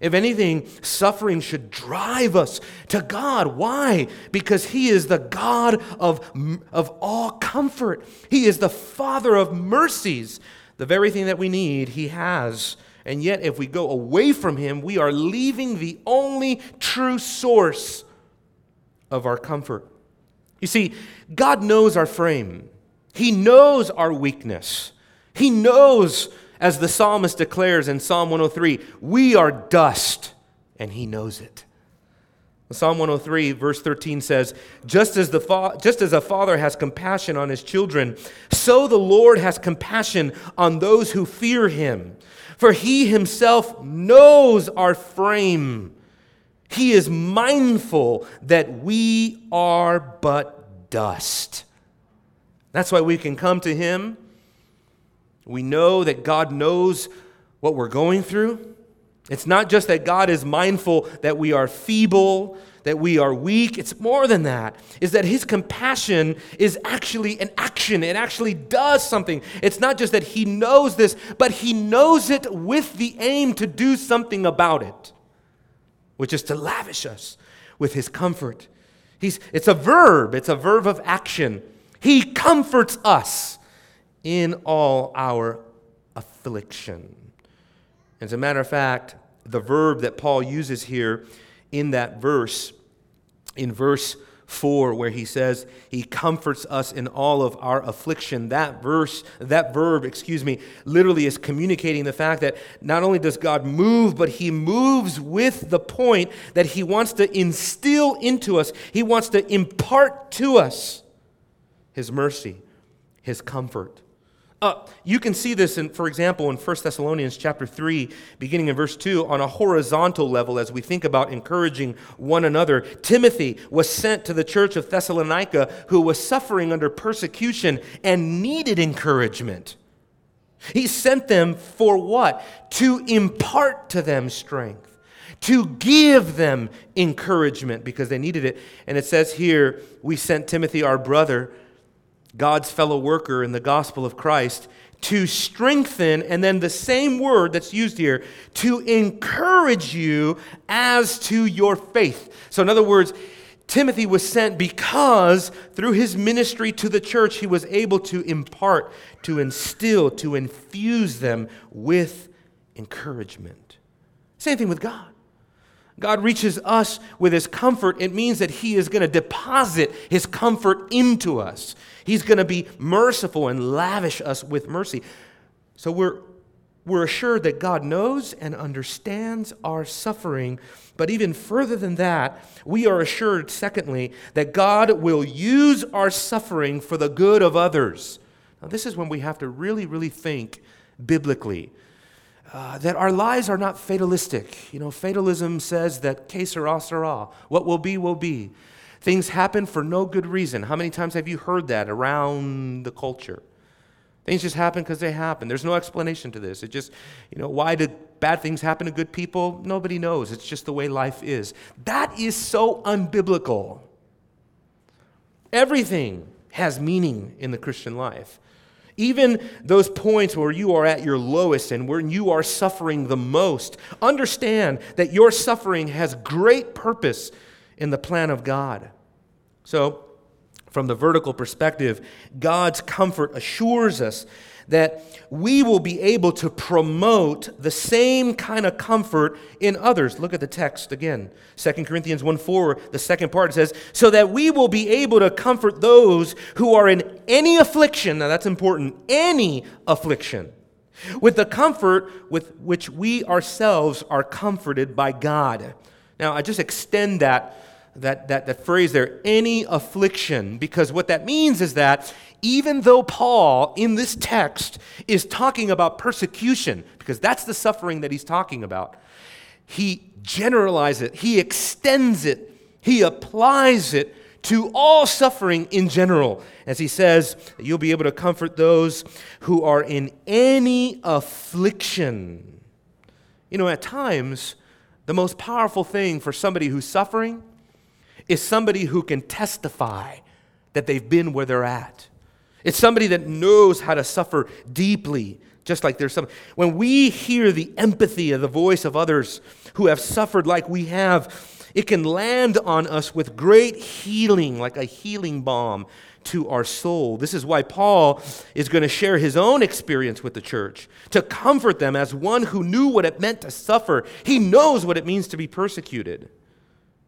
If 0.00 0.14
anything, 0.14 0.66
suffering 0.80 1.40
should 1.40 1.70
drive 1.70 2.34
us 2.34 2.60
to 2.88 3.02
God. 3.02 3.48
Why? 3.48 4.08
Because 4.32 4.66
He 4.66 4.88
is 4.88 5.08
the 5.08 5.18
God 5.18 5.82
of, 6.00 6.30
of 6.72 6.88
all 7.00 7.32
comfort, 7.32 8.04
He 8.30 8.46
is 8.46 8.58
the 8.58 8.70
Father 8.70 9.36
of 9.36 9.52
mercies. 9.52 10.40
The 10.78 10.86
very 10.86 11.10
thing 11.10 11.26
that 11.26 11.36
we 11.36 11.50
need, 11.50 11.90
He 11.90 12.08
has. 12.08 12.78
And 13.04 13.22
yet, 13.22 13.42
if 13.42 13.58
we 13.58 13.66
go 13.66 13.90
away 13.90 14.32
from 14.32 14.56
Him, 14.56 14.80
we 14.80 14.96
are 14.96 15.12
leaving 15.12 15.78
the 15.78 15.98
only 16.06 16.62
true 16.78 17.18
source 17.18 18.04
of 19.10 19.26
our 19.26 19.36
comfort. 19.36 19.86
You 20.62 20.68
see, 20.68 20.94
God 21.34 21.62
knows 21.62 21.96
our 21.96 22.06
frame, 22.06 22.70
He 23.12 23.32
knows 23.32 23.90
our 23.90 24.12
weakness, 24.12 24.92
He 25.34 25.50
knows 25.50 26.30
as 26.60 26.78
the 26.78 26.88
psalmist 26.88 27.38
declares 27.38 27.88
in 27.88 27.98
Psalm 27.98 28.30
103, 28.30 28.80
we 29.00 29.34
are 29.34 29.50
dust, 29.50 30.34
and 30.78 30.92
he 30.92 31.06
knows 31.06 31.40
it. 31.40 31.64
Psalm 32.72 32.98
103, 32.98 33.50
verse 33.52 33.82
13 33.82 34.20
says, 34.20 34.54
just 34.86 35.16
as, 35.16 35.30
the 35.30 35.40
fa- 35.40 35.76
just 35.82 36.00
as 36.02 36.12
a 36.12 36.20
father 36.20 36.56
has 36.56 36.76
compassion 36.76 37.36
on 37.36 37.48
his 37.48 37.64
children, 37.64 38.16
so 38.52 38.86
the 38.86 38.98
Lord 38.98 39.38
has 39.38 39.58
compassion 39.58 40.32
on 40.56 40.78
those 40.78 41.10
who 41.10 41.26
fear 41.26 41.68
him. 41.68 42.16
For 42.58 42.70
he 42.72 43.06
himself 43.06 43.82
knows 43.82 44.68
our 44.68 44.94
frame. 44.94 45.96
He 46.68 46.92
is 46.92 47.10
mindful 47.10 48.26
that 48.42 48.70
we 48.70 49.48
are 49.50 49.98
but 49.98 50.90
dust. 50.90 51.64
That's 52.70 52.92
why 52.92 53.00
we 53.00 53.18
can 53.18 53.34
come 53.34 53.60
to 53.62 53.74
him 53.74 54.16
we 55.50 55.62
know 55.62 56.04
that 56.04 56.24
God 56.24 56.52
knows 56.52 57.08
what 57.60 57.74
we're 57.74 57.88
going 57.88 58.22
through. 58.22 58.74
It's 59.28 59.46
not 59.46 59.68
just 59.68 59.88
that 59.88 60.04
God 60.04 60.30
is 60.30 60.44
mindful 60.44 61.02
that 61.22 61.38
we 61.38 61.52
are 61.52 61.68
feeble, 61.68 62.56
that 62.84 62.98
we 62.98 63.18
are 63.18 63.34
weak. 63.34 63.78
It's 63.78 63.98
more 64.00 64.26
than 64.26 64.44
that. 64.44 64.76
Is 65.00 65.12
that 65.12 65.24
his 65.24 65.44
compassion 65.44 66.36
is 66.58 66.78
actually 66.84 67.38
an 67.40 67.50
action. 67.58 68.02
It 68.02 68.16
actually 68.16 68.54
does 68.54 69.06
something. 69.06 69.42
It's 69.62 69.78
not 69.78 69.98
just 69.98 70.12
that 70.12 70.22
he 70.22 70.44
knows 70.44 70.96
this, 70.96 71.16
but 71.38 71.50
he 71.50 71.72
knows 71.72 72.30
it 72.30 72.52
with 72.52 72.94
the 72.94 73.16
aim 73.18 73.54
to 73.54 73.66
do 73.66 73.96
something 73.96 74.46
about 74.46 74.82
it, 74.82 75.12
which 76.16 76.32
is 76.32 76.42
to 76.44 76.54
lavish 76.54 77.06
us 77.06 77.36
with 77.78 77.94
his 77.94 78.08
comfort. 78.08 78.68
He's, 79.20 79.38
it's 79.52 79.68
a 79.68 79.74
verb, 79.74 80.34
it's 80.34 80.48
a 80.48 80.56
verb 80.56 80.86
of 80.86 81.00
action. 81.04 81.62
He 82.00 82.22
comforts 82.22 82.98
us 83.04 83.58
in 84.22 84.54
all 84.64 85.12
our 85.14 85.60
affliction. 86.16 87.14
As 88.20 88.32
a 88.32 88.36
matter 88.36 88.60
of 88.60 88.68
fact, 88.68 89.16
the 89.44 89.60
verb 89.60 90.00
that 90.00 90.16
Paul 90.16 90.42
uses 90.42 90.84
here 90.84 91.26
in 91.72 91.92
that 91.92 92.20
verse, 92.20 92.72
in 93.56 93.72
verse 93.72 94.16
4 94.50 94.94
where 94.94 95.10
he 95.10 95.24
says 95.24 95.64
he 95.88 96.02
comforts 96.02 96.66
us 96.68 96.90
in 96.92 97.06
all 97.06 97.42
of 97.42 97.56
our 97.60 97.88
affliction 97.88 98.48
that 98.48 98.82
verse 98.82 99.22
that 99.38 99.72
verb 99.72 100.04
excuse 100.04 100.44
me 100.44 100.58
literally 100.84 101.24
is 101.24 101.38
communicating 101.38 102.02
the 102.02 102.12
fact 102.12 102.40
that 102.40 102.56
not 102.80 103.04
only 103.04 103.20
does 103.20 103.36
god 103.36 103.64
move 103.64 104.16
but 104.16 104.28
he 104.28 104.50
moves 104.50 105.20
with 105.20 105.70
the 105.70 105.78
point 105.78 106.32
that 106.54 106.66
he 106.66 106.82
wants 106.82 107.12
to 107.12 107.38
instill 107.38 108.14
into 108.14 108.58
us 108.58 108.72
he 108.90 109.04
wants 109.04 109.28
to 109.28 109.46
impart 109.54 110.32
to 110.32 110.56
us 110.56 111.04
his 111.92 112.10
mercy 112.10 112.56
his 113.22 113.40
comfort 113.40 114.00
uh, 114.62 114.86
you 115.04 115.18
can 115.18 115.32
see 115.32 115.54
this, 115.54 115.78
in, 115.78 115.88
for 115.88 116.06
example, 116.06 116.50
in 116.50 116.56
1 116.56 116.76
Thessalonians 116.82 117.38
chapter 117.38 117.66
3, 117.66 118.10
beginning 118.38 118.68
in 118.68 118.76
verse 118.76 118.94
2, 118.94 119.26
on 119.26 119.40
a 119.40 119.46
horizontal 119.46 120.28
level 120.28 120.58
as 120.58 120.70
we 120.70 120.82
think 120.82 121.02
about 121.02 121.32
encouraging 121.32 121.94
one 122.18 122.44
another. 122.44 122.82
Timothy 122.82 123.58
was 123.70 123.88
sent 123.88 124.26
to 124.26 124.34
the 124.34 124.44
church 124.44 124.76
of 124.76 124.90
Thessalonica 124.90 125.72
who 125.88 126.02
was 126.02 126.22
suffering 126.22 126.72
under 126.72 126.90
persecution 126.90 127.80
and 128.04 128.42
needed 128.42 128.78
encouragement. 128.78 129.76
He 130.74 130.86
sent 130.86 131.26
them 131.26 131.54
for 131.54 131.96
what? 131.96 132.44
To 132.72 133.02
impart 133.06 133.88
to 133.90 134.02
them 134.02 134.28
strength, 134.28 134.98
to 135.40 135.66
give 135.66 136.36
them 136.36 136.68
encouragement 136.96 137.82
because 137.82 138.10
they 138.10 138.18
needed 138.18 138.44
it. 138.44 138.58
And 138.86 138.98
it 138.98 139.06
says 139.06 139.32
here, 139.32 139.80
we 140.02 140.16
sent 140.16 140.48
Timothy, 140.48 140.82
our 140.82 140.98
brother, 140.98 141.50
God's 142.36 142.70
fellow 142.70 142.98
worker 142.98 143.42
in 143.42 143.52
the 143.52 143.60
gospel 143.60 144.06
of 144.06 144.16
Christ, 144.16 144.68
to 145.02 145.26
strengthen, 145.26 146.22
and 146.22 146.44
then 146.44 146.60
the 146.60 146.70
same 146.70 147.18
word 147.18 147.52
that's 147.52 147.72
used 147.72 147.98
here, 147.98 148.22
to 148.54 148.80
encourage 148.80 149.94
you 149.94 150.36
as 150.68 151.18
to 151.20 151.46
your 151.46 151.74
faith. 151.74 152.32
So, 152.50 152.62
in 152.62 152.68
other 152.68 152.82
words, 152.82 153.12
Timothy 153.66 154.04
was 154.04 154.28
sent 154.28 154.58
because 154.58 155.50
through 155.74 155.92
his 155.92 156.16
ministry 156.16 156.72
to 156.72 156.88
the 156.88 157.00
church, 157.00 157.36
he 157.36 157.46
was 157.46 157.64
able 157.66 158.00
to 158.00 158.20
impart, 158.22 158.92
to 159.22 159.38
instill, 159.38 160.10
to 160.10 160.34
infuse 160.34 161.20
them 161.20 161.48
with 161.70 162.28
encouragement. 162.76 163.78
Same 164.38 164.58
thing 164.58 164.68
with 164.68 164.80
God. 164.80 165.09
God 166.00 166.24
reaches 166.24 166.58
us 166.64 166.98
with 167.18 167.32
his 167.32 167.46
comfort. 167.46 168.00
It 168.00 168.12
means 168.12 168.38
that 168.40 168.50
he 168.50 168.74
is 168.74 168.88
going 168.88 169.02
to 169.02 169.08
deposit 169.08 169.92
his 170.08 170.26
comfort 170.26 170.92
into 170.92 171.38
us. 171.40 171.76
He's 172.04 172.22
going 172.22 172.38
to 172.38 172.44
be 172.44 172.66
merciful 172.78 173.48
and 173.48 173.72
lavish 173.72 174.20
us 174.20 174.42
with 174.42 174.66
mercy. 174.66 175.02
So 175.76 175.92
we're, 175.92 176.20
we're 176.84 177.04
assured 177.04 177.42
that 177.44 177.60
God 177.60 177.84
knows 177.84 178.32
and 178.32 178.54
understands 178.54 179.52
our 179.62 179.84
suffering 179.84 180.58
but 181.00 181.08
even 181.08 181.32
further 181.32 181.76
than 181.76 181.94
that, 181.94 182.44
we 182.62 182.86
are 182.86 183.00
assured, 183.00 183.50
secondly, 183.50 184.12
that 184.34 184.52
God 184.52 185.00
will 185.00 185.24
use 185.24 185.82
our 185.94 186.10
suffering 186.10 186.78
for 186.78 186.98
the 186.98 187.08
good 187.08 187.40
of 187.40 187.56
others. 187.56 188.18
Now, 188.60 188.68
this 188.68 188.84
is 188.84 188.98
when 188.98 189.08
we 189.08 189.20
have 189.20 189.38
to 189.38 189.48
really, 189.48 189.86
really 189.86 190.10
think 190.10 190.62
biblically. 191.02 191.72
Uh, 192.52 192.78
that 192.78 192.96
our 192.96 193.12
lives 193.12 193.48
are 193.48 193.58
not 193.58 193.78
fatalistic. 193.78 194.72
You 194.72 194.80
know, 194.80 194.90
fatalism 194.90 195.60
says 195.60 196.00
that 196.00 196.28
que 196.28 196.44
sera, 196.44 196.80
sera. 196.80 197.28
What 197.48 197.64
will 197.64 197.78
be, 197.78 197.96
will 197.96 198.16
be. 198.16 198.50
Things 199.00 199.28
happen 199.28 199.66
for 199.66 199.84
no 199.84 200.04
good 200.04 200.26
reason. 200.26 200.64
How 200.64 200.76
many 200.76 200.90
times 200.90 201.14
have 201.14 201.28
you 201.28 201.38
heard 201.38 201.68
that 201.68 201.88
around 201.88 202.82
the 202.82 202.90
culture? 202.90 203.42
Things 204.24 204.42
just 204.42 204.56
happen 204.56 204.82
because 204.82 204.98
they 204.98 205.12
happen. 205.12 205.48
There's 205.48 205.64
no 205.64 205.74
explanation 205.74 206.30
to 206.32 206.40
this. 206.40 206.62
It 206.62 206.68
just, 206.68 206.92
you 207.30 207.40
know, 207.40 207.48
why 207.48 207.76
did 207.76 207.92
bad 208.20 208.42
things 208.42 208.60
happen 208.60 208.86
to 208.86 208.92
good 208.92 209.12
people? 209.12 209.62
Nobody 209.64 209.98
knows. 209.98 210.32
It's 210.32 210.46
just 210.46 210.66
the 210.66 210.72
way 210.72 210.88
life 210.88 211.22
is. 211.22 211.54
That 211.84 212.18
is 212.18 212.36
so 212.36 212.82
unbiblical. 212.82 213.80
Everything 215.52 216.26
has 216.52 216.78
meaning 216.78 217.34
in 217.38 217.52
the 217.52 217.58
Christian 217.58 217.96
life. 217.96 218.38
Even 218.96 219.40
those 219.62 219.88
points 219.88 220.36
where 220.36 220.50
you 220.50 220.74
are 220.74 220.84
at 220.84 221.02
your 221.02 221.18
lowest 221.18 221.72
and 221.72 221.88
where 221.88 222.00
you 222.00 222.30
are 222.30 222.42
suffering 222.42 223.08
the 223.08 223.16
most, 223.16 223.76
understand 224.02 224.80
that 224.96 225.12
your 225.12 225.30
suffering 225.30 225.88
has 225.88 226.14
great 226.16 226.74
purpose 226.74 227.30
in 227.76 227.90
the 227.90 227.98
plan 227.98 228.30
of 228.30 228.44
God. 228.44 228.90
So, 229.64 230.04
from 230.70 230.86
the 230.86 230.94
vertical 230.94 231.34
perspective, 231.34 232.06
God's 232.38 232.80
comfort 232.80 233.32
assures 233.34 234.00
us 234.00 234.26
that 234.70 235.04
we 235.28 235.62
will 235.62 235.78
be 235.78 236.00
able 236.00 236.32
to 236.32 236.48
promote 236.48 237.50
the 237.60 237.70
same 237.70 238.34
kind 238.34 238.64
of 238.64 238.78
comfort 238.78 239.38
in 239.60 239.76
others. 239.76 240.18
Look 240.18 240.32
at 240.32 240.40
the 240.40 240.46
text 240.46 240.90
again. 240.90 241.30
2 241.56 241.72
Corinthians 241.84 242.24
1 242.24 242.38
4, 242.38 242.78
the 242.90 242.98
second 242.98 243.30
part 243.30 243.52
says, 243.52 243.74
So 243.92 244.10
that 244.10 244.30
we 244.30 244.50
will 244.50 244.68
be 244.68 244.88
able 244.88 245.20
to 245.20 245.30
comfort 245.30 245.80
those 245.80 246.34
who 246.56 246.74
are 246.74 246.88
in 246.88 247.20
any 247.28 247.56
affliction. 247.56 248.18
Now 248.18 248.28
that's 248.28 248.46
important, 248.46 248.96
any 249.08 249.64
affliction. 249.86 250.52
With 251.20 251.36
the 251.36 251.46
comfort 251.46 252.30
with 252.30 252.56
which 252.56 252.90
we 252.90 253.24
ourselves 253.24 254.02
are 254.10 254.22
comforted 254.22 254.94
by 254.94 255.12
God. 255.12 255.74
Now, 256.18 256.34
I 256.34 256.42
just 256.42 256.60
extend 256.60 257.20
that 257.20 257.56
that, 257.96 258.28
that, 258.28 258.46
that 258.46 258.64
phrase 258.64 258.92
there, 258.92 259.20
any 259.24 259.64
affliction, 259.64 260.58
because 260.58 260.92
what 260.92 261.08
that 261.08 261.24
means 261.24 261.60
is 261.60 261.74
that 261.74 262.14
even 262.42 262.82
though 262.82 263.02
Paul 263.02 263.74
in 263.76 263.94
this 263.94 264.16
text 264.16 264.78
is 265.06 265.24
talking 265.24 265.70
about 265.70 265.98
persecution, 265.98 266.84
because 266.98 267.18
that's 267.20 267.44
the 267.44 267.54
suffering 267.54 268.00
that 268.00 268.10
he's 268.10 268.24
talking 268.24 268.64
about, 268.64 268.96
he 269.66 270.10
generalizes 270.22 271.02
it, 271.02 271.14
he 271.16 271.38
extends 271.38 272.24
it, 272.24 272.52
he 272.80 273.02
applies 273.02 273.94
it 273.94 274.14
to 274.42 274.70
all 274.74 275.06
suffering 275.06 275.66
in 275.70 275.88
general. 275.88 276.42
As 276.66 276.78
he 276.78 276.88
says, 276.88 277.36
you'll 277.58 277.78
be 277.78 277.90
able 277.90 278.04
to 278.04 278.12
comfort 278.12 278.56
those 278.56 279.04
who 279.40 279.62
are 279.62 279.82
in 279.82 280.10
any 280.26 281.00
affliction. 281.04 282.60
You 283.50 283.58
know, 283.58 283.68
at 283.68 283.82
times, 283.82 284.54
the 285.06 285.14
most 285.14 285.38
powerful 285.38 285.84
thing 285.84 286.20
for 286.20 286.32
somebody 286.32 286.68
who's 286.68 286.84
suffering 286.84 287.42
is 288.28 288.40
somebody 288.40 288.84
who 288.84 289.02
can 289.02 289.22
testify 289.22 290.16
that 290.72 290.86
they've 290.86 291.08
been 291.08 291.32
where 291.32 291.44
they're 291.44 291.64
at. 291.64 292.08
It's 292.64 292.78
somebody 292.78 293.06
that 293.08 293.26
knows 293.26 293.80
how 293.80 293.94
to 293.94 294.04
suffer 294.04 294.48
deeply, 294.72 295.40
just 295.64 295.84
like 295.84 295.98
there's 295.98 296.12
some. 296.12 296.28
When 296.56 296.76
we 296.76 297.10
hear 297.10 297.52
the 297.52 297.72
empathy 297.76 298.32
of 298.32 298.40
the 298.40 298.48
voice 298.48 298.84
of 298.84 298.96
others 298.96 299.40
who 299.74 299.86
have 299.86 300.00
suffered 300.00 300.46
like 300.46 300.68
we 300.68 300.86
have, 300.86 301.68
it 301.74 301.86
can 301.86 302.04
land 302.04 302.58
on 302.64 302.86
us 302.86 303.14
with 303.14 303.36
great 303.36 303.76
healing, 303.76 304.58
like 304.58 304.76
a 304.76 304.84
healing 304.84 305.42
balm 305.42 305.86
to 306.24 306.48
our 306.48 306.64
soul. 306.64 307.16
This 307.16 307.32
is 307.32 307.46
why 307.46 307.62
Paul 307.62 308.22
is 308.54 308.68
going 308.68 308.82
to 308.82 308.88
share 308.88 309.18
his 309.18 309.36
own 309.36 309.62
experience 309.62 310.22
with 310.22 310.34
the 310.34 310.40
church 310.40 310.88
to 311.10 311.22
comfort 311.22 311.78
them 311.78 311.96
as 311.96 312.14
one 312.14 312.42
who 312.44 312.62
knew 312.62 312.88
what 312.88 313.06
it 313.06 313.20
meant 313.20 313.40
to 313.42 313.50
suffer. 313.50 314.04
He 314.24 314.38
knows 314.38 314.84
what 314.84 314.98
it 314.98 315.06
means 315.06 315.28
to 315.28 315.36
be 315.36 315.46
persecuted. 315.46 316.28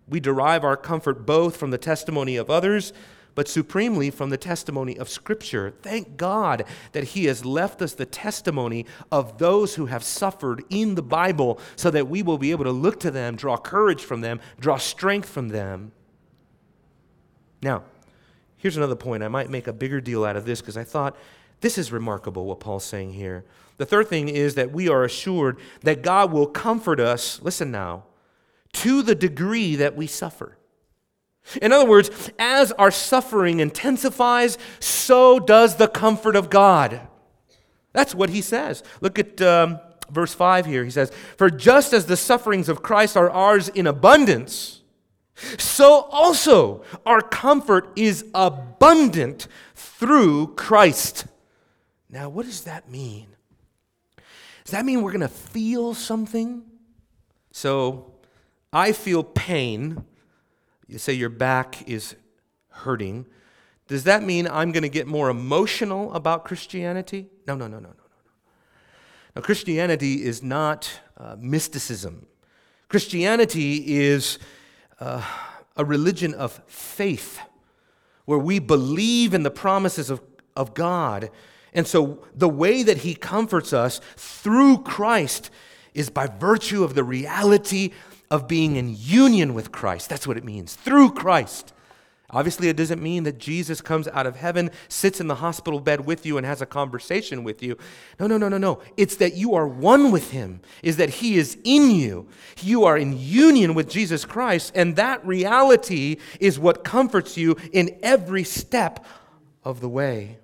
We 0.08 0.20
derive 0.20 0.64
our 0.64 0.76
comfort 0.76 1.26
both 1.26 1.56
from 1.56 1.70
the 1.70 1.78
testimony 1.78 2.36
of 2.36 2.50
others, 2.50 2.92
but 3.34 3.48
supremely 3.48 4.10
from 4.10 4.30
the 4.30 4.36
testimony 4.36 4.96
of 4.98 5.08
Scripture. 5.08 5.72
Thank 5.82 6.16
God 6.16 6.64
that 6.92 7.04
He 7.04 7.26
has 7.26 7.44
left 7.44 7.82
us 7.82 7.94
the 7.94 8.06
testimony 8.06 8.86
of 9.10 9.38
those 9.38 9.74
who 9.74 9.86
have 9.86 10.04
suffered 10.04 10.64
in 10.70 10.94
the 10.94 11.02
Bible 11.02 11.58
so 11.76 11.90
that 11.90 12.08
we 12.08 12.22
will 12.22 12.38
be 12.38 12.50
able 12.50 12.64
to 12.64 12.72
look 12.72 13.00
to 13.00 13.10
them, 13.10 13.36
draw 13.36 13.56
courage 13.56 14.02
from 14.02 14.20
them, 14.20 14.40
draw 14.60 14.76
strength 14.76 15.28
from 15.28 15.48
them. 15.48 15.92
Now, 17.62 17.84
here's 18.56 18.76
another 18.76 18.96
point. 18.96 19.22
I 19.22 19.28
might 19.28 19.50
make 19.50 19.66
a 19.66 19.72
bigger 19.72 20.00
deal 20.00 20.24
out 20.24 20.36
of 20.36 20.44
this 20.44 20.60
because 20.60 20.76
I 20.76 20.84
thought 20.84 21.16
this 21.60 21.78
is 21.78 21.92
remarkable 21.92 22.44
what 22.44 22.60
Paul's 22.60 22.84
saying 22.84 23.12
here. 23.12 23.44
The 23.78 23.86
third 23.86 24.08
thing 24.08 24.28
is 24.28 24.56
that 24.56 24.72
we 24.72 24.88
are 24.88 25.04
assured 25.04 25.58
that 25.82 26.02
God 26.02 26.32
will 26.32 26.46
comfort 26.46 27.00
us. 27.00 27.40
Listen 27.42 27.70
now 27.70 28.04
to 28.74 29.02
the 29.02 29.14
degree 29.14 29.76
that 29.76 29.96
we 29.96 30.06
suffer. 30.06 30.56
In 31.60 31.72
other 31.72 31.88
words, 31.88 32.30
as 32.38 32.72
our 32.72 32.90
suffering 32.90 33.60
intensifies, 33.60 34.58
so 34.80 35.38
does 35.38 35.76
the 35.76 35.88
comfort 35.88 36.36
of 36.36 36.50
God. 36.50 37.00
That's 37.92 38.14
what 38.14 38.30
he 38.30 38.40
says. 38.40 38.82
Look 39.00 39.18
at 39.18 39.40
um, 39.42 39.78
verse 40.10 40.34
5 40.34 40.66
here. 40.66 40.84
He 40.84 40.90
says, 40.90 41.10
For 41.36 41.50
just 41.50 41.92
as 41.92 42.06
the 42.06 42.16
sufferings 42.16 42.68
of 42.68 42.82
Christ 42.82 43.16
are 43.16 43.30
ours 43.30 43.68
in 43.68 43.86
abundance, 43.86 44.82
so 45.58 46.02
also 46.10 46.84
our 47.04 47.20
comfort 47.20 47.90
is 47.96 48.24
abundant 48.34 49.48
through 49.74 50.54
Christ. 50.54 51.26
Now, 52.08 52.28
what 52.28 52.46
does 52.46 52.62
that 52.64 52.90
mean? 52.90 53.26
Does 54.64 54.72
that 54.72 54.84
mean 54.84 55.02
we're 55.02 55.12
going 55.12 55.20
to 55.22 55.28
feel 55.28 55.94
something? 55.94 56.62
So, 57.50 58.12
I 58.72 58.92
feel 58.92 59.24
pain. 59.24 60.04
You 60.92 60.98
say 60.98 61.14
your 61.14 61.30
back 61.30 61.88
is 61.88 62.16
hurting. 62.68 63.24
Does 63.88 64.04
that 64.04 64.22
mean 64.22 64.46
I'm 64.46 64.72
going 64.72 64.82
to 64.82 64.90
get 64.90 65.06
more 65.06 65.30
emotional 65.30 66.12
about 66.12 66.44
Christianity? 66.44 67.30
No, 67.46 67.54
no, 67.54 67.66
no, 67.66 67.78
no, 67.78 67.88
no, 67.88 67.94
no. 67.94 68.02
Now, 69.34 69.40
Christianity 69.40 70.22
is 70.22 70.42
not 70.42 70.90
uh, 71.16 71.36
mysticism. 71.38 72.26
Christianity 72.90 73.96
is 73.96 74.38
uh, 75.00 75.24
a 75.76 75.84
religion 75.86 76.34
of 76.34 76.60
faith 76.66 77.40
where 78.26 78.38
we 78.38 78.58
believe 78.58 79.32
in 79.32 79.44
the 79.44 79.50
promises 79.50 80.10
of, 80.10 80.20
of 80.54 80.74
God. 80.74 81.30
And 81.72 81.86
so 81.86 82.22
the 82.34 82.50
way 82.50 82.82
that 82.82 82.98
He 82.98 83.14
comforts 83.14 83.72
us 83.72 84.02
through 84.18 84.82
Christ 84.82 85.50
is 85.94 86.10
by 86.10 86.26
virtue 86.26 86.84
of 86.84 86.94
the 86.94 87.02
reality 87.02 87.92
of 88.32 88.48
being 88.48 88.76
in 88.76 88.96
union 88.98 89.52
with 89.52 89.70
Christ. 89.70 90.08
That's 90.08 90.26
what 90.26 90.38
it 90.38 90.44
means, 90.44 90.74
through 90.74 91.12
Christ. 91.12 91.74
Obviously, 92.30 92.70
it 92.70 92.78
doesn't 92.78 93.02
mean 93.02 93.24
that 93.24 93.38
Jesus 93.38 93.82
comes 93.82 94.08
out 94.08 94.26
of 94.26 94.36
heaven, 94.36 94.70
sits 94.88 95.20
in 95.20 95.26
the 95.26 95.34
hospital 95.34 95.80
bed 95.80 96.06
with 96.06 96.24
you, 96.24 96.38
and 96.38 96.46
has 96.46 96.62
a 96.62 96.66
conversation 96.66 97.44
with 97.44 97.62
you. 97.62 97.76
No, 98.18 98.26
no, 98.26 98.38
no, 98.38 98.48
no, 98.48 98.56
no. 98.56 98.80
It's 98.96 99.16
that 99.16 99.34
you 99.34 99.54
are 99.54 99.68
one 99.68 100.10
with 100.10 100.30
Him, 100.30 100.62
is 100.82 100.96
that 100.96 101.10
He 101.10 101.36
is 101.36 101.58
in 101.62 101.90
you. 101.90 102.26
You 102.62 102.84
are 102.84 102.96
in 102.96 103.18
union 103.18 103.74
with 103.74 103.90
Jesus 103.90 104.24
Christ, 104.24 104.72
and 104.74 104.96
that 104.96 105.24
reality 105.26 106.16
is 106.40 106.58
what 106.58 106.84
comforts 106.84 107.36
you 107.36 107.58
in 107.70 107.98
every 108.02 108.44
step 108.44 109.04
of 109.62 109.80
the 109.80 109.90
way. 109.90 110.38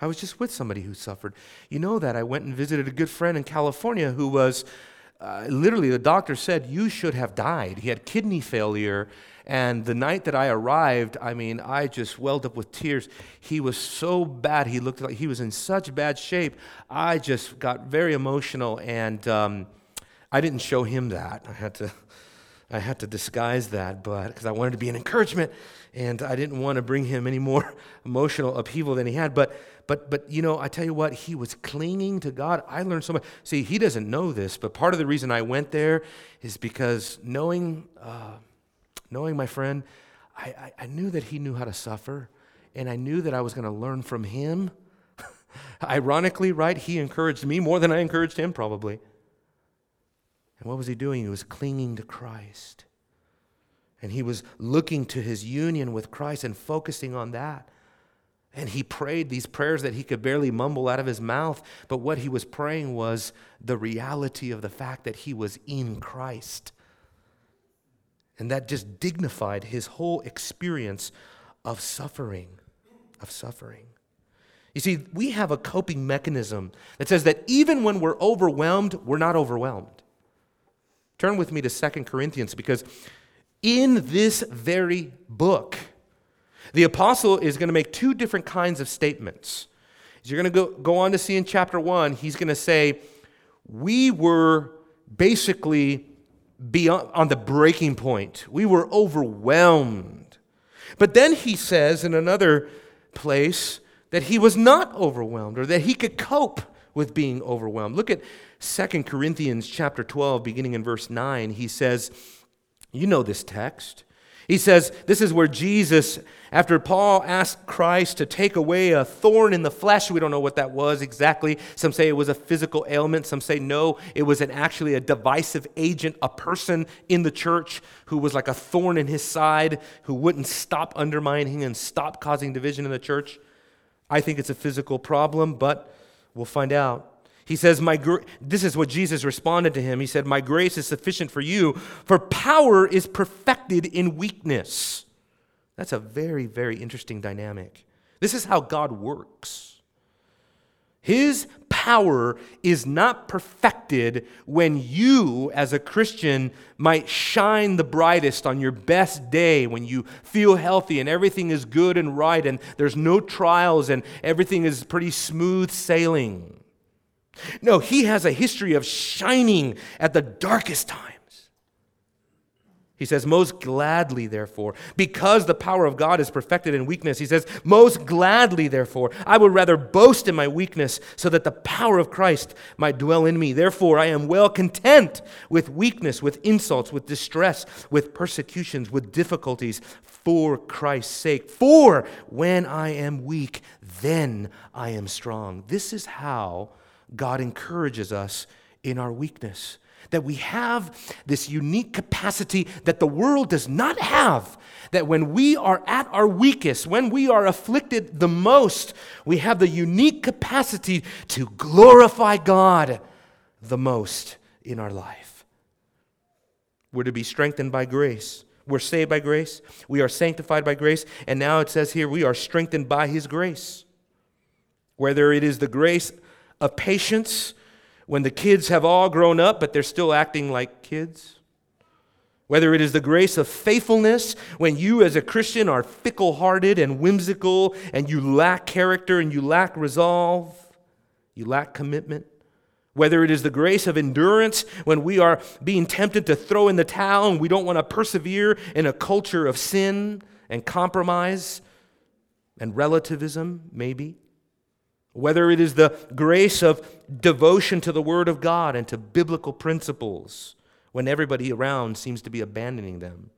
I 0.00 0.06
was 0.06 0.18
just 0.18 0.40
with 0.40 0.50
somebody 0.50 0.80
who 0.80 0.94
suffered. 0.94 1.34
You 1.68 1.78
know 1.78 1.98
that. 1.98 2.16
I 2.16 2.22
went 2.22 2.46
and 2.46 2.54
visited 2.54 2.88
a 2.88 2.92
good 2.92 3.10
friend 3.10 3.36
in 3.36 3.44
California 3.44 4.12
who 4.12 4.28
was 4.28 4.64
uh, 5.20 5.46
literally, 5.48 5.90
the 5.90 5.98
doctor 5.98 6.36
said, 6.36 6.66
You 6.66 6.88
should 6.88 7.14
have 7.14 7.34
died. 7.34 7.78
He 7.78 7.88
had 7.88 8.04
kidney 8.04 8.40
failure. 8.40 9.08
And 9.46 9.86
the 9.86 9.94
night 9.94 10.24
that 10.26 10.34
I 10.34 10.48
arrived, 10.48 11.16
I 11.22 11.32
mean, 11.32 11.58
I 11.58 11.86
just 11.86 12.18
welled 12.18 12.44
up 12.44 12.54
with 12.54 12.70
tears. 12.70 13.08
He 13.40 13.60
was 13.60 13.78
so 13.78 14.24
bad. 14.26 14.66
He 14.66 14.78
looked 14.78 15.00
like 15.00 15.16
he 15.16 15.26
was 15.26 15.40
in 15.40 15.50
such 15.50 15.94
bad 15.94 16.18
shape. 16.18 16.54
I 16.90 17.18
just 17.18 17.58
got 17.58 17.86
very 17.86 18.12
emotional. 18.12 18.78
And 18.84 19.26
um, 19.26 19.66
I 20.30 20.42
didn't 20.42 20.60
show 20.60 20.82
him 20.84 21.08
that. 21.08 21.46
I 21.48 21.52
had 21.52 21.74
to. 21.76 21.90
I 22.70 22.78
had 22.80 22.98
to 22.98 23.06
disguise 23.06 23.68
that, 23.68 24.04
but 24.04 24.28
because 24.28 24.44
I 24.44 24.50
wanted 24.50 24.72
to 24.72 24.78
be 24.78 24.88
an 24.88 24.96
encouragement, 24.96 25.52
and 25.94 26.20
I 26.22 26.36
didn't 26.36 26.60
want 26.60 26.76
to 26.76 26.82
bring 26.82 27.06
him 27.06 27.26
any 27.26 27.38
more 27.38 27.74
emotional 28.04 28.56
upheaval 28.58 28.94
than 28.94 29.06
he 29.06 29.14
had. 29.14 29.34
But 29.34 29.58
but, 29.88 30.10
but 30.10 30.30
you 30.30 30.42
know, 30.42 30.60
I 30.60 30.68
tell 30.68 30.84
you 30.84 30.92
what, 30.92 31.14
he 31.14 31.34
was 31.34 31.54
clinging 31.54 32.20
to 32.20 32.30
God. 32.30 32.62
I 32.68 32.82
learned 32.82 33.04
so 33.04 33.14
much. 33.14 33.24
See, 33.42 33.62
he 33.62 33.78
doesn't 33.78 34.08
know 34.08 34.32
this, 34.32 34.58
but 34.58 34.74
part 34.74 34.92
of 34.92 34.98
the 34.98 35.06
reason 35.06 35.30
I 35.30 35.40
went 35.40 35.70
there 35.70 36.02
is 36.42 36.58
because 36.58 37.18
knowing, 37.22 37.88
uh, 38.00 38.34
knowing 39.10 39.34
my 39.34 39.46
friend, 39.46 39.82
I, 40.36 40.48
I, 40.48 40.72
I 40.80 40.86
knew 40.86 41.08
that 41.10 41.24
he 41.24 41.38
knew 41.38 41.54
how 41.54 41.64
to 41.64 41.72
suffer, 41.72 42.28
and 42.74 42.88
I 42.88 42.96
knew 42.96 43.22
that 43.22 43.32
I 43.32 43.40
was 43.40 43.54
going 43.54 43.64
to 43.64 43.70
learn 43.70 44.02
from 44.02 44.24
him. 44.24 44.70
Ironically, 45.82 46.52
right? 46.52 46.76
He 46.76 46.98
encouraged 46.98 47.46
me 47.46 47.58
more 47.58 47.80
than 47.80 47.90
I 47.90 48.00
encouraged 48.00 48.36
him, 48.36 48.52
probably. 48.52 49.00
And 50.60 50.68
what 50.68 50.78
was 50.78 50.86
he 50.86 50.94
doing? 50.94 51.22
He 51.22 51.28
was 51.28 51.42
clinging 51.42 51.96
to 51.96 52.02
Christ. 52.02 52.84
And 54.00 54.12
he 54.12 54.22
was 54.22 54.42
looking 54.58 55.06
to 55.06 55.20
his 55.20 55.44
union 55.44 55.92
with 55.92 56.10
Christ 56.10 56.44
and 56.44 56.56
focusing 56.56 57.14
on 57.14 57.32
that. 57.32 57.68
And 58.54 58.68
he 58.68 58.82
prayed 58.82 59.28
these 59.28 59.46
prayers 59.46 59.82
that 59.82 59.94
he 59.94 60.02
could 60.02 60.22
barely 60.22 60.50
mumble 60.50 60.88
out 60.88 61.00
of 61.00 61.06
his 61.06 61.20
mouth. 61.20 61.62
But 61.86 61.98
what 61.98 62.18
he 62.18 62.28
was 62.28 62.44
praying 62.44 62.94
was 62.94 63.32
the 63.60 63.76
reality 63.76 64.50
of 64.50 64.62
the 64.62 64.68
fact 64.68 65.04
that 65.04 65.16
he 65.16 65.34
was 65.34 65.58
in 65.66 66.00
Christ. 66.00 66.72
And 68.38 68.50
that 68.50 68.68
just 68.68 69.00
dignified 69.00 69.64
his 69.64 69.86
whole 69.86 70.20
experience 70.20 71.12
of 71.64 71.80
suffering, 71.80 72.48
of 73.20 73.30
suffering. 73.30 73.86
You 74.74 74.80
see, 74.80 75.06
we 75.12 75.32
have 75.32 75.50
a 75.50 75.56
coping 75.56 76.06
mechanism 76.06 76.72
that 76.98 77.08
says 77.08 77.24
that 77.24 77.42
even 77.46 77.82
when 77.82 78.00
we're 78.00 78.18
overwhelmed, 78.20 78.94
we're 78.94 79.18
not 79.18 79.34
overwhelmed. 79.34 79.97
Turn 81.18 81.36
with 81.36 81.50
me 81.50 81.60
to 81.62 81.68
Second 81.68 82.06
Corinthians 82.06 82.54
because 82.54 82.84
in 83.60 84.06
this 84.06 84.44
very 84.48 85.12
book, 85.28 85.76
the 86.72 86.84
apostle 86.84 87.38
is 87.38 87.56
going 87.56 87.68
to 87.68 87.72
make 87.72 87.92
two 87.92 88.14
different 88.14 88.46
kinds 88.46 88.80
of 88.80 88.88
statements. 88.88 89.66
As 90.22 90.30
you're 90.30 90.40
going 90.40 90.52
to 90.52 90.66
go, 90.66 90.78
go 90.78 90.98
on 90.98 91.12
to 91.12 91.18
see 91.18 91.36
in 91.36 91.44
chapter 91.44 91.80
1, 91.80 92.12
he's 92.12 92.36
going 92.36 92.48
to 92.48 92.54
say, 92.54 93.00
We 93.66 94.10
were 94.12 94.72
basically 95.14 96.06
beyond, 96.70 97.10
on 97.14 97.28
the 97.28 97.36
breaking 97.36 97.96
point, 97.96 98.46
we 98.48 98.64
were 98.64 98.88
overwhelmed. 98.92 100.38
But 100.98 101.14
then 101.14 101.34
he 101.34 101.56
says 101.56 102.04
in 102.04 102.14
another 102.14 102.68
place 103.14 103.80
that 104.10 104.24
he 104.24 104.38
was 104.38 104.56
not 104.56 104.94
overwhelmed 104.94 105.58
or 105.58 105.66
that 105.66 105.82
he 105.82 105.94
could 105.94 106.16
cope 106.16 106.60
with 106.94 107.14
being 107.14 107.42
overwhelmed. 107.42 107.96
Look 107.96 108.10
at 108.10 108.22
2 108.60 109.02
Corinthians 109.04 109.66
chapter 109.66 110.04
12 110.04 110.42
beginning 110.42 110.74
in 110.74 110.82
verse 110.82 111.10
9. 111.10 111.50
He 111.50 111.68
says, 111.68 112.10
you 112.92 113.06
know 113.06 113.22
this 113.22 113.44
text. 113.44 114.04
He 114.48 114.56
says, 114.56 114.92
This 115.04 115.20
is 115.20 115.30
where 115.30 115.46
Jesus, 115.46 116.18
after 116.50 116.78
Paul 116.78 117.22
asked 117.26 117.66
Christ 117.66 118.16
to 118.16 118.26
take 118.26 118.56
away 118.56 118.92
a 118.92 119.04
thorn 119.04 119.52
in 119.52 119.62
the 119.62 119.70
flesh, 119.70 120.10
we 120.10 120.20
don't 120.20 120.30
know 120.30 120.40
what 120.40 120.56
that 120.56 120.70
was 120.70 121.02
exactly. 121.02 121.58
Some 121.76 121.92
say 121.92 122.08
it 122.08 122.12
was 122.12 122.30
a 122.30 122.34
physical 122.34 122.86
ailment. 122.88 123.26
Some 123.26 123.42
say 123.42 123.58
no, 123.58 123.98
it 124.14 124.22
was 124.22 124.40
an, 124.40 124.50
actually 124.50 124.94
a 124.94 125.00
divisive 125.00 125.66
agent, 125.76 126.16
a 126.22 126.30
person 126.30 126.86
in 127.10 127.24
the 127.24 127.30
church 127.30 127.82
who 128.06 128.16
was 128.16 128.32
like 128.32 128.48
a 128.48 128.54
thorn 128.54 128.96
in 128.96 129.06
his 129.06 129.22
side, 129.22 129.80
who 130.04 130.14
wouldn't 130.14 130.46
stop 130.46 130.94
undermining 130.96 131.62
and 131.62 131.76
stop 131.76 132.18
causing 132.18 132.54
division 132.54 132.86
in 132.86 132.90
the 132.90 132.98
church. 132.98 133.38
I 134.08 134.22
think 134.22 134.38
it's 134.38 134.50
a 134.50 134.54
physical 134.54 134.98
problem, 134.98 135.56
but 135.56 135.94
we'll 136.38 136.46
find 136.46 136.72
out. 136.72 137.18
He 137.44 137.56
says, 137.56 137.80
my 137.80 137.96
gr-, 137.96 138.20
This 138.40 138.62
is 138.62 138.76
what 138.76 138.88
Jesus 138.88 139.24
responded 139.24 139.74
to 139.74 139.82
him. 139.82 140.00
He 140.00 140.06
said, 140.06 140.26
My 140.26 140.40
grace 140.40 140.78
is 140.78 140.86
sufficient 140.86 141.30
for 141.30 141.40
you, 141.40 141.72
for 142.04 142.18
power 142.18 142.86
is 142.86 143.06
perfected 143.06 143.86
in 143.86 144.16
weakness. 144.16 145.06
That's 145.76 145.92
a 145.92 145.98
very, 145.98 146.46
very 146.46 146.76
interesting 146.76 147.20
dynamic. 147.20 147.84
This 148.20 148.34
is 148.34 148.44
how 148.44 148.60
God 148.60 148.92
works. 148.92 149.77
His 151.00 151.46
power 151.68 152.36
is 152.62 152.84
not 152.84 153.28
perfected 153.28 154.26
when 154.46 154.82
you, 154.82 155.50
as 155.52 155.72
a 155.72 155.78
Christian, 155.78 156.50
might 156.76 157.08
shine 157.08 157.76
the 157.76 157.84
brightest 157.84 158.46
on 158.46 158.60
your 158.60 158.72
best 158.72 159.30
day, 159.30 159.66
when 159.66 159.84
you 159.84 160.04
feel 160.22 160.56
healthy 160.56 161.00
and 161.00 161.08
everything 161.08 161.50
is 161.50 161.64
good 161.64 161.96
and 161.96 162.16
right 162.18 162.44
and 162.44 162.58
there's 162.76 162.96
no 162.96 163.20
trials 163.20 163.88
and 163.90 164.02
everything 164.22 164.64
is 164.64 164.84
pretty 164.84 165.10
smooth 165.10 165.70
sailing. 165.70 166.62
No, 167.62 167.78
he 167.78 168.04
has 168.04 168.24
a 168.24 168.32
history 168.32 168.74
of 168.74 168.84
shining 168.84 169.76
at 170.00 170.12
the 170.12 170.22
darkest 170.22 170.88
times. 170.88 171.17
He 172.98 173.04
says, 173.04 173.24
Most 173.24 173.60
gladly, 173.60 174.26
therefore, 174.26 174.74
because 174.96 175.46
the 175.46 175.54
power 175.54 175.86
of 175.86 175.96
God 175.96 176.18
is 176.18 176.30
perfected 176.30 176.74
in 176.74 176.84
weakness, 176.84 177.18
he 177.18 177.26
says, 177.26 177.46
Most 177.62 178.04
gladly, 178.04 178.66
therefore, 178.66 179.12
I 179.24 179.38
would 179.38 179.54
rather 179.54 179.76
boast 179.76 180.26
in 180.26 180.34
my 180.34 180.48
weakness 180.48 180.98
so 181.14 181.28
that 181.28 181.44
the 181.44 181.52
power 181.52 181.98
of 181.98 182.10
Christ 182.10 182.54
might 182.76 182.98
dwell 182.98 183.24
in 183.24 183.38
me. 183.38 183.52
Therefore, 183.52 183.98
I 184.00 184.06
am 184.06 184.26
well 184.26 184.48
content 184.48 185.22
with 185.48 185.68
weakness, 185.68 186.20
with 186.22 186.44
insults, 186.44 186.92
with 186.92 187.06
distress, 187.06 187.64
with 187.88 188.14
persecutions, 188.14 188.90
with 188.90 189.12
difficulties 189.12 189.80
for 190.02 190.58
Christ's 190.58 191.14
sake. 191.14 191.48
For 191.48 192.06
when 192.26 192.66
I 192.66 192.90
am 192.90 193.24
weak, 193.24 193.62
then 194.02 194.50
I 194.74 194.90
am 194.90 195.06
strong. 195.06 195.62
This 195.68 195.92
is 195.92 196.04
how 196.06 196.70
God 197.14 197.40
encourages 197.40 198.12
us 198.12 198.48
in 198.82 198.98
our 198.98 199.12
weakness. 199.12 199.78
That 200.10 200.24
we 200.24 200.34
have 200.34 200.96
this 201.26 201.48
unique 201.48 201.92
capacity 201.92 202.66
that 202.84 203.00
the 203.00 203.06
world 203.06 203.50
does 203.50 203.68
not 203.68 203.98
have. 204.00 204.58
That 204.92 205.06
when 205.06 205.32
we 205.32 205.56
are 205.56 205.82
at 205.86 206.08
our 206.12 206.26
weakest, 206.26 206.86
when 206.86 207.10
we 207.10 207.28
are 207.28 207.46
afflicted 207.46 208.20
the 208.20 208.28
most, 208.28 208.94
we 209.24 209.38
have 209.38 209.58
the 209.58 209.68
unique 209.68 210.22
capacity 210.22 211.04
to 211.28 211.46
glorify 211.56 212.38
God 212.38 213.00
the 213.60 213.78
most 213.78 214.36
in 214.62 214.78
our 214.78 214.90
life. 214.90 215.44
We're 216.92 217.04
to 217.04 217.12
be 217.12 217.22
strengthened 217.22 217.70
by 217.70 217.84
grace. 217.84 218.44
We're 218.66 218.78
saved 218.78 219.10
by 219.10 219.20
grace. 219.20 219.62
We 219.88 220.00
are 220.00 220.08
sanctified 220.08 220.64
by 220.64 220.74
grace. 220.74 221.04
And 221.26 221.38
now 221.38 221.60
it 221.60 221.70
says 221.70 221.92
here, 221.92 222.08
we 222.08 222.22
are 222.24 222.34
strengthened 222.34 222.88
by 222.88 223.06
His 223.06 223.26
grace. 223.26 223.84
Whether 224.96 225.32
it 225.32 225.44
is 225.44 225.58
the 225.58 225.68
grace 225.68 226.12
of 226.60 226.76
patience 226.76 227.54
when 228.08 228.22
the 228.22 228.30
kids 228.30 228.68
have 228.68 228.86
all 228.86 229.10
grown 229.10 229.38
up, 229.38 229.60
but 229.60 229.74
they're 229.74 229.82
still 229.82 230.14
acting 230.14 230.50
like 230.50 230.80
kids. 230.80 231.40
Whether 232.46 232.72
it 232.72 232.80
is 232.80 232.92
the 232.92 233.02
grace 233.02 233.36
of 233.36 233.46
faithfulness 233.46 234.34
when 234.56 234.78
you, 234.78 235.02
as 235.02 235.14
a 235.14 235.20
Christian, 235.20 235.68
are 235.68 235.82
fickle 235.82 236.36
hearted 236.36 236.78
and 236.78 237.00
whimsical 237.00 237.76
and 237.92 238.08
you 238.08 238.22
lack 238.22 238.64
character 238.64 239.20
and 239.20 239.30
you 239.30 239.42
lack 239.42 239.76
resolve, 239.76 240.56
you 241.34 241.44
lack 241.44 241.74
commitment. 241.74 242.24
Whether 242.94 243.24
it 243.24 243.30
is 243.30 243.42
the 243.42 243.50
grace 243.50 243.86
of 243.86 243.98
endurance 243.98 244.62
when 244.84 245.04
we 245.04 245.18
are 245.18 245.42
being 245.62 245.84
tempted 245.84 246.24
to 246.26 246.34
throw 246.34 246.68
in 246.68 246.76
the 246.76 246.84
towel 246.84 247.30
and 247.30 247.38
we 247.38 247.46
don't 247.46 247.66
want 247.66 247.76
to 247.76 247.82
persevere 247.82 248.56
in 248.74 248.86
a 248.86 248.94
culture 248.94 249.46
of 249.46 249.58
sin 249.58 250.22
and 250.48 250.64
compromise 250.64 251.60
and 252.58 252.74
relativism, 252.74 253.64
maybe 253.70 254.16
whether 255.18 255.50
it 255.50 255.58
is 255.58 255.74
the 255.74 255.96
grace 256.14 256.62
of 256.62 256.80
devotion 257.20 257.80
to 257.80 257.90
the 257.90 258.00
Word 258.00 258.28
of 258.28 258.40
God 258.40 258.76
and 258.76 258.86
to 258.86 258.96
biblical 258.96 259.52
principles 259.52 260.54
when 260.92 261.08
everybody 261.08 261.52
around 261.52 261.98
seems 261.98 262.22
to 262.22 262.30
be 262.30 262.40
abandoning 262.40 263.00
them. 263.00 263.30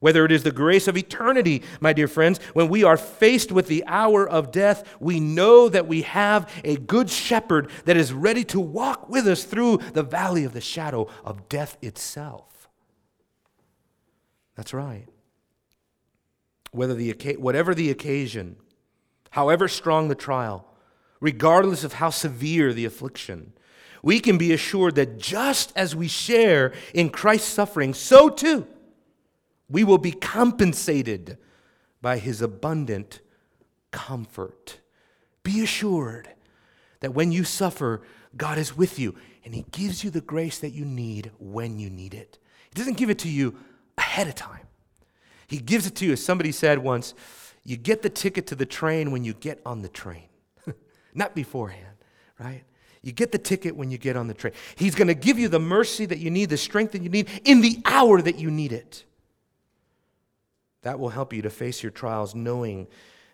Whether 0.00 0.26
it 0.26 0.32
is 0.32 0.42
the 0.42 0.52
grace 0.52 0.86
of 0.86 0.98
eternity, 0.98 1.62
my 1.80 1.94
dear 1.94 2.08
friends, 2.08 2.38
when 2.52 2.68
we 2.68 2.84
are 2.84 2.98
faced 2.98 3.50
with 3.50 3.68
the 3.68 3.82
hour 3.86 4.28
of 4.28 4.52
death, 4.52 4.96
we 5.00 5.18
know 5.18 5.70
that 5.70 5.88
we 5.88 6.02
have 6.02 6.50
a 6.62 6.76
good 6.76 7.08
shepherd 7.08 7.70
that 7.86 7.96
is 7.96 8.12
ready 8.12 8.44
to 8.44 8.60
walk 8.60 9.08
with 9.08 9.26
us 9.26 9.44
through 9.44 9.78
the 9.94 10.02
valley 10.02 10.44
of 10.44 10.52
the 10.52 10.60
shadow 10.60 11.08
of 11.24 11.48
death 11.48 11.78
itself. 11.80 12.68
That's 14.56 14.74
right. 14.74 15.06
Whether 16.72 16.94
the, 16.94 17.36
whatever 17.38 17.74
the 17.74 17.90
occasion, 17.90 18.56
however 19.30 19.68
strong 19.68 20.08
the 20.08 20.14
trial, 20.14 20.66
regardless 21.24 21.84
of 21.84 21.94
how 21.94 22.10
severe 22.10 22.74
the 22.74 22.84
affliction. 22.84 23.54
We 24.02 24.20
can 24.20 24.36
be 24.36 24.52
assured 24.52 24.96
that 24.96 25.16
just 25.18 25.72
as 25.74 25.96
we 25.96 26.06
share 26.06 26.74
in 26.92 27.08
Christ's 27.08 27.48
suffering, 27.48 27.94
so 27.94 28.28
too 28.28 28.66
we 29.70 29.82
will 29.82 29.98
be 29.98 30.12
compensated 30.12 31.38
by 32.02 32.18
his 32.18 32.42
abundant 32.42 33.20
comfort. 33.90 34.80
Be 35.42 35.62
assured 35.62 36.28
that 37.00 37.14
when 37.14 37.32
you 37.32 37.44
suffer, 37.44 38.02
God 38.36 38.58
is 38.58 38.76
with 38.76 38.98
you 38.98 39.14
and 39.44 39.54
He 39.54 39.64
gives 39.70 40.04
you 40.04 40.10
the 40.10 40.20
grace 40.20 40.58
that 40.58 40.72
you 40.72 40.84
need 40.84 41.30
when 41.38 41.78
you 41.78 41.88
need 41.88 42.12
it. 42.12 42.38
He 42.68 42.74
doesn't 42.74 42.98
give 42.98 43.08
it 43.08 43.18
to 43.20 43.30
you 43.30 43.56
ahead 43.96 44.28
of 44.28 44.34
time, 44.34 44.66
He 45.46 45.58
gives 45.58 45.86
it 45.86 45.94
to 45.96 46.04
you, 46.04 46.12
as 46.12 46.22
somebody 46.22 46.52
said 46.52 46.78
once, 46.80 47.14
you 47.64 47.78
get 47.78 48.02
the 48.02 48.10
ticket 48.10 48.46
to 48.48 48.54
the 48.54 48.66
train 48.66 49.10
when 49.10 49.24
you 49.24 49.32
get 49.32 49.62
on 49.64 49.80
the 49.80 49.88
train, 49.88 50.28
not 51.14 51.34
beforehand, 51.34 51.96
right? 52.38 52.64
You 53.02 53.12
get 53.12 53.32
the 53.32 53.38
ticket 53.38 53.76
when 53.76 53.90
you 53.90 53.98
get 53.98 54.16
on 54.16 54.28
the 54.28 54.34
train. 54.34 54.54
He's 54.76 54.94
going 54.94 55.08
to 55.08 55.14
give 55.14 55.38
you 55.38 55.48
the 55.48 55.60
mercy 55.60 56.06
that 56.06 56.18
you 56.18 56.30
need, 56.30 56.48
the 56.48 56.56
strength 56.56 56.92
that 56.92 57.02
you 57.02 57.10
need 57.10 57.28
in 57.44 57.60
the 57.60 57.78
hour 57.84 58.20
that 58.22 58.38
you 58.38 58.50
need 58.50 58.72
it. 58.72 59.04
That 60.82 60.98
will 60.98 61.10
help 61.10 61.32
you 61.32 61.42
to 61.42 61.50
face 61.50 61.82
your 61.82 61.92
trials 61.92 62.34
knowing 62.34 62.86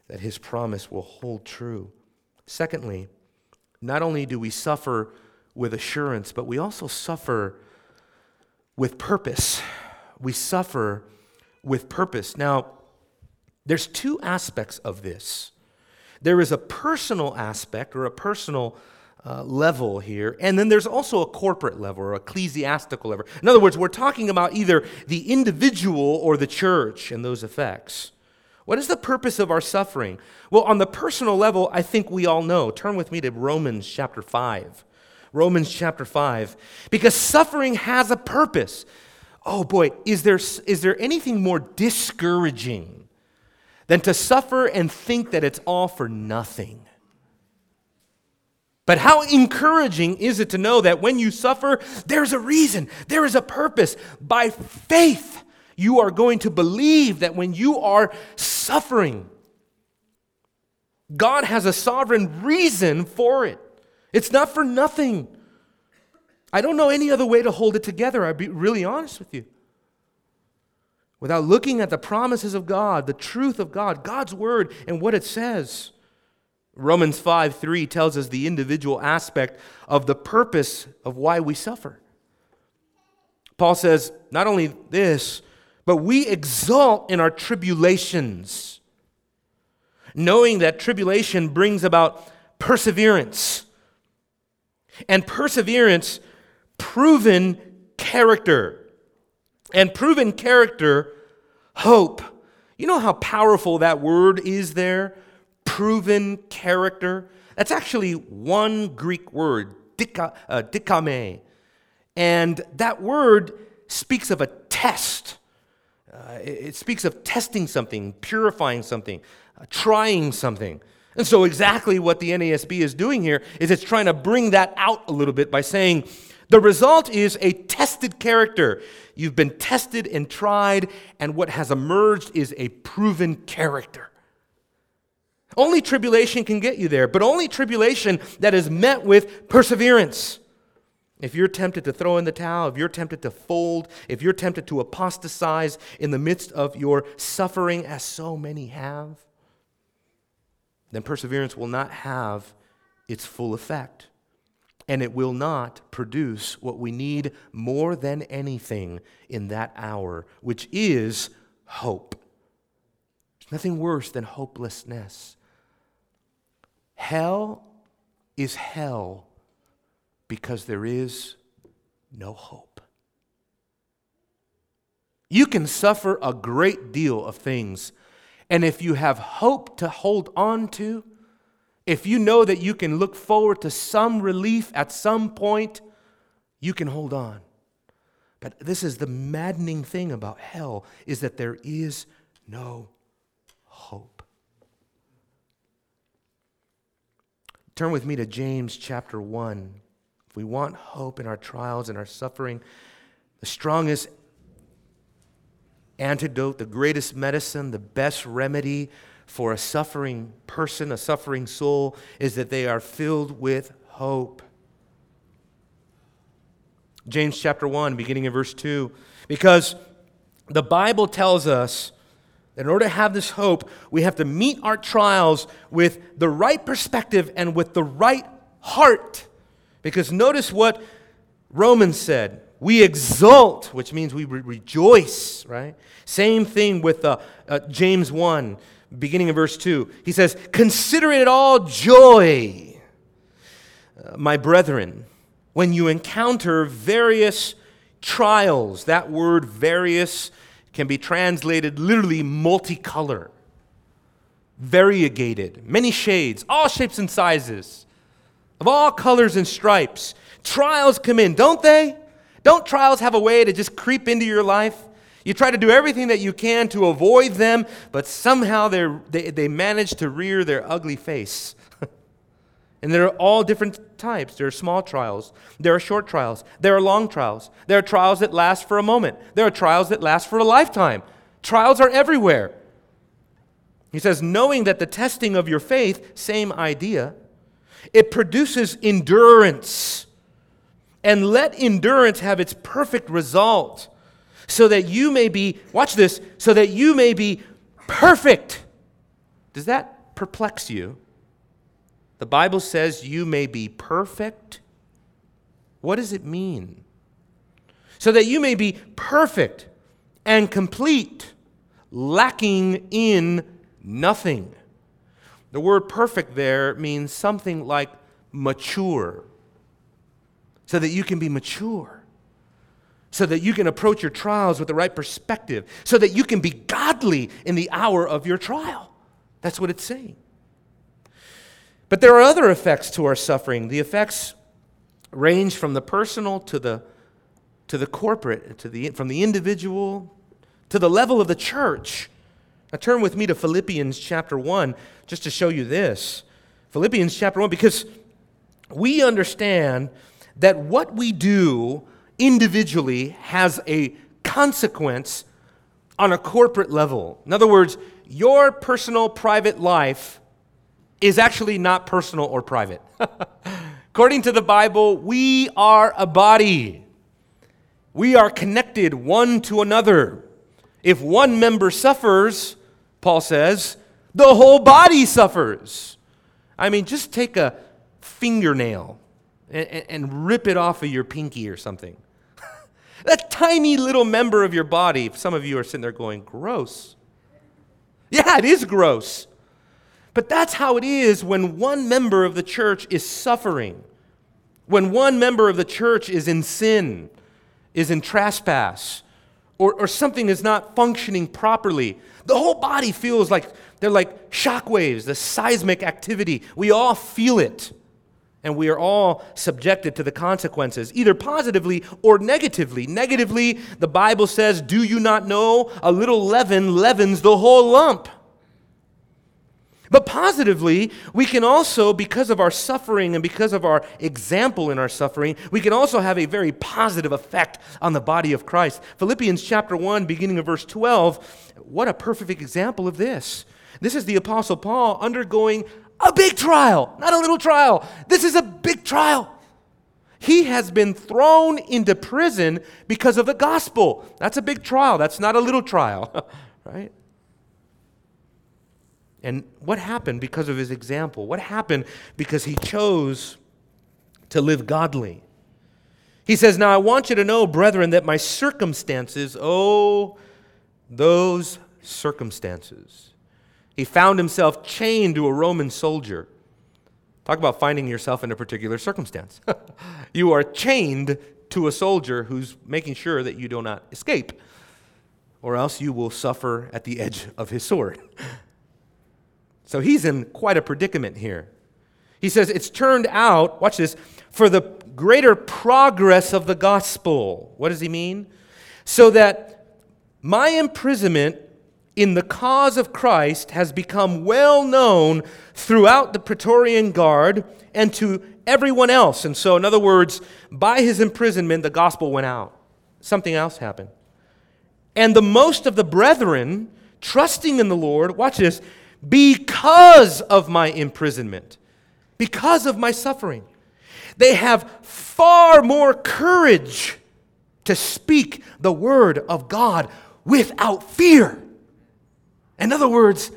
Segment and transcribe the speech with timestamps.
[0.08, 1.92] that His promise will hold true.
[2.46, 3.08] Secondly,
[3.80, 5.12] not only do we suffer
[5.54, 7.56] with assurance, but we also suffer
[8.76, 9.62] with purpose.
[10.18, 11.04] We suffer
[11.62, 12.36] with purpose.
[12.36, 12.66] Now,
[13.66, 15.52] there's two aspects of this.
[16.22, 18.76] There is a personal aspect or a personal
[19.24, 23.26] uh, level here, and then there's also a corporate level or ecclesiastical level.
[23.42, 28.12] In other words, we're talking about either the individual or the church and those effects.
[28.64, 30.18] What is the purpose of our suffering?
[30.50, 32.70] Well, on the personal level, I think we all know.
[32.70, 34.84] Turn with me to Romans chapter 5.
[35.32, 36.56] Romans chapter 5.
[36.90, 38.84] Because suffering has a purpose.
[39.44, 42.99] Oh boy, is there, is there anything more discouraging
[43.90, 46.86] than to suffer and think that it's all for nothing?
[48.86, 53.24] But how encouraging is it to know that when you suffer, there's a reason, there
[53.24, 53.96] is a purpose.
[54.20, 55.42] By faith,
[55.74, 59.28] you are going to believe that when you are suffering,
[61.16, 63.58] God has a sovereign reason for it.
[64.12, 65.26] It's not for nothing.
[66.52, 68.24] I don't know any other way to hold it together.
[68.24, 69.46] I'll be really honest with you.
[71.20, 75.14] Without looking at the promises of God, the truth of God, God's word, and what
[75.14, 75.92] it says.
[76.74, 82.00] Romans 5 3 tells us the individual aspect of the purpose of why we suffer.
[83.58, 85.42] Paul says, not only this,
[85.84, 88.80] but we exult in our tribulations,
[90.14, 92.26] knowing that tribulation brings about
[92.58, 93.66] perseverance.
[95.08, 96.20] And perseverance,
[96.78, 97.60] proven
[97.96, 98.79] character.
[99.74, 101.12] And proven character,
[101.74, 102.22] hope.
[102.78, 105.16] You know how powerful that word is there?
[105.70, 107.28] proven character.
[107.56, 111.40] That's actually one Greek word, dika, uh, dikame.
[112.16, 113.52] And that word
[113.86, 115.38] speaks of a test.
[116.12, 119.20] Uh, it, speaks of testing something, purifying something,
[119.60, 120.80] uh, trying something.
[121.16, 124.74] And so, exactly what the NASB is doing here is it's trying to bring that
[124.76, 126.04] out a little bit by saying
[126.50, 128.82] the result is a tested character.
[129.14, 134.10] You've been tested and tried, and what has emerged is a proven character.
[135.56, 140.38] Only tribulation can get you there, but only tribulation that is met with perseverance.
[141.20, 144.32] If you're tempted to throw in the towel, if you're tempted to fold, if you're
[144.32, 149.18] tempted to apostatize in the midst of your suffering, as so many have,
[150.92, 152.54] then perseverance will not have
[153.06, 154.06] its full effect.
[154.90, 158.98] And it will not produce what we need more than anything
[159.28, 161.30] in that hour, which is
[161.64, 162.16] hope.
[163.38, 165.36] There's nothing worse than hopelessness.
[166.96, 167.62] Hell
[168.36, 169.28] is hell
[170.26, 171.36] because there is
[172.10, 172.80] no hope.
[175.28, 177.92] You can suffer a great deal of things,
[178.50, 181.04] and if you have hope to hold on to,
[181.90, 185.80] if you know that you can look forward to some relief at some point,
[186.60, 187.40] you can hold on.
[188.38, 192.06] But this is the maddening thing about hell is that there is
[192.46, 192.90] no
[193.64, 194.22] hope.
[197.74, 199.74] Turn with me to James chapter 1.
[200.28, 202.60] If we want hope in our trials and our suffering,
[203.40, 204.10] the strongest
[205.98, 208.90] antidote, the greatest medicine, the best remedy
[209.30, 214.42] for a suffering person, a suffering soul, is that they are filled with hope.
[217.06, 218.90] James chapter 1, beginning in verse 2.
[219.28, 219.76] Because
[220.48, 221.92] the Bible tells us
[222.56, 226.28] that in order to have this hope, we have to meet our trials with the
[226.28, 228.26] right perspective and with the right
[228.58, 229.28] heart.
[229.82, 230.82] Because notice what
[231.50, 232.42] Romans said.
[232.58, 235.76] We exult, which means we re- rejoice, right?
[236.04, 238.58] Same thing with uh, uh, James 1,
[238.98, 239.90] beginning in verse 2.
[240.04, 242.80] He says, Consider it all joy,
[244.02, 245.04] uh, my brethren,
[245.52, 247.54] when you encounter various
[248.00, 248.84] trials.
[248.84, 250.30] That word various
[250.72, 253.30] can be translated literally multicolor,
[254.58, 257.86] variegated, many shades, all shapes and sizes,
[258.60, 260.14] of all colors and stripes.
[260.44, 261.96] Trials come in, don't they?
[262.42, 264.76] Don't trials have a way to just creep into your life?
[265.24, 269.48] You try to do everything that you can to avoid them, but somehow they, they
[269.48, 271.54] manage to rear their ugly face.
[272.82, 274.36] And there are all different types.
[274.36, 275.32] There are small trials.
[275.58, 276.44] There are short trials.
[276.60, 277.50] There are long trials.
[277.66, 279.18] There are trials that last for a moment.
[279.34, 281.02] There are trials that last for a lifetime.
[281.42, 282.54] Trials are everywhere.
[283.92, 287.14] He says, knowing that the testing of your faith, same idea,
[287.92, 290.06] it produces endurance.
[291.04, 293.89] And let endurance have its perfect result,
[294.50, 297.40] so that you may be, watch this, so that you may be
[297.86, 298.64] perfect.
[299.52, 300.96] Does that perplex you?
[302.18, 304.60] The Bible says you may be perfect.
[305.80, 306.84] What does it mean?
[307.98, 309.66] So that you may be perfect
[310.24, 311.32] and complete,
[311.90, 313.44] lacking in
[313.82, 314.54] nothing.
[315.52, 317.90] The word perfect there means something like
[318.32, 319.24] mature,
[320.66, 321.99] so that you can be mature,
[323.10, 326.40] so that you can approach your trials with the right perspective, so that you can
[326.40, 328.92] be godly in the hour of your trial.
[329.40, 330.16] That's what it's saying.
[331.88, 333.68] But there are other effects to our suffering.
[333.68, 334.34] The effects
[335.10, 336.82] range from the personal to the,
[337.66, 340.16] to the corporate, to the, from the individual
[340.70, 342.08] to the level of the church.
[342.72, 344.74] Now turn with me to Philippians chapter 1
[345.06, 346.22] just to show you this.
[346.70, 347.84] Philippians chapter 1, because
[348.70, 349.90] we understand
[350.36, 351.82] that what we do
[352.20, 355.24] individually has a consequence
[355.98, 357.20] on a corporate level.
[357.26, 360.20] In other words, your personal private life
[361.00, 362.82] is actually not personal or private.
[363.90, 366.84] According to the Bible, we are a body.
[367.92, 370.24] We are connected one to another.
[370.82, 372.56] If one member suffers,
[373.00, 373.76] Paul says,
[374.14, 375.96] the whole body suffers.
[376.58, 377.56] I mean, just take a
[378.00, 378.98] fingernail
[379.50, 381.96] and, and rip it off of your pinky or something.
[383.04, 386.96] That tiny little member of your body, some of you are sitting there going, gross.
[388.10, 389.26] Yeah, it is gross.
[390.14, 393.84] But that's how it is when one member of the church is suffering,
[394.66, 397.10] when one member of the church is in sin,
[397.74, 399.02] is in trespass,
[399.58, 401.98] or, or something is not functioning properly.
[402.26, 406.42] The whole body feels like they're like shock waves, the seismic activity.
[406.56, 407.72] We all feel it.
[408.42, 412.86] And we are all subjected to the consequences, either positively or negatively.
[412.86, 418.08] Negatively, the Bible says, Do you not know a little leaven leavens the whole lump?
[419.90, 424.78] But positively, we can also, because of our suffering and because of our example in
[424.78, 428.80] our suffering, we can also have a very positive effect on the body of Christ.
[428.98, 433.44] Philippians chapter 1, beginning of verse 12, what a perfect example of this.
[433.80, 435.64] This is the Apostle Paul undergoing
[436.04, 437.86] a big trial, not a little trial.
[438.08, 439.36] This is a big trial.
[440.18, 444.04] He has been thrown into prison because of the gospel.
[444.18, 444.98] That's a big trial.
[444.98, 446.28] That's not a little trial,
[446.64, 446.92] right?
[449.22, 451.26] And what happened because of his example?
[451.26, 451.84] What happened
[452.16, 453.36] because he chose
[454.30, 455.22] to live godly?
[456.26, 460.18] He says, Now I want you to know, brethren, that my circumstances, oh,
[460.88, 463.09] those circumstances.
[463.76, 466.28] He found himself chained to a Roman soldier.
[467.24, 469.40] Talk about finding yourself in a particular circumstance.
[470.14, 471.18] you are chained
[471.50, 474.32] to a soldier who's making sure that you do not escape,
[475.42, 478.00] or else you will suffer at the edge of his sword.
[479.70, 481.48] So he's in quite a predicament here.
[482.20, 483.94] He says, It's turned out, watch this,
[484.32, 484.62] for the
[484.96, 487.54] greater progress of the gospel.
[487.56, 488.26] What does he mean?
[488.84, 489.68] So that
[490.22, 491.36] my imprisonment
[492.00, 498.22] in the cause of Christ has become well known throughout the Praetorian Guard and to
[498.46, 499.26] everyone else.
[499.26, 502.58] And so, in other words, by his imprisonment, the gospel went out.
[503.00, 503.90] Something else happened.
[504.96, 506.70] And the most of the brethren,
[507.02, 508.62] trusting in the Lord, watch this,
[509.06, 511.58] because of my imprisonment,
[512.16, 513.44] because of my suffering.
[514.16, 516.96] They have far more courage
[517.66, 519.90] to speak the word of God
[520.24, 521.42] without fear.
[522.60, 523.30] In other words,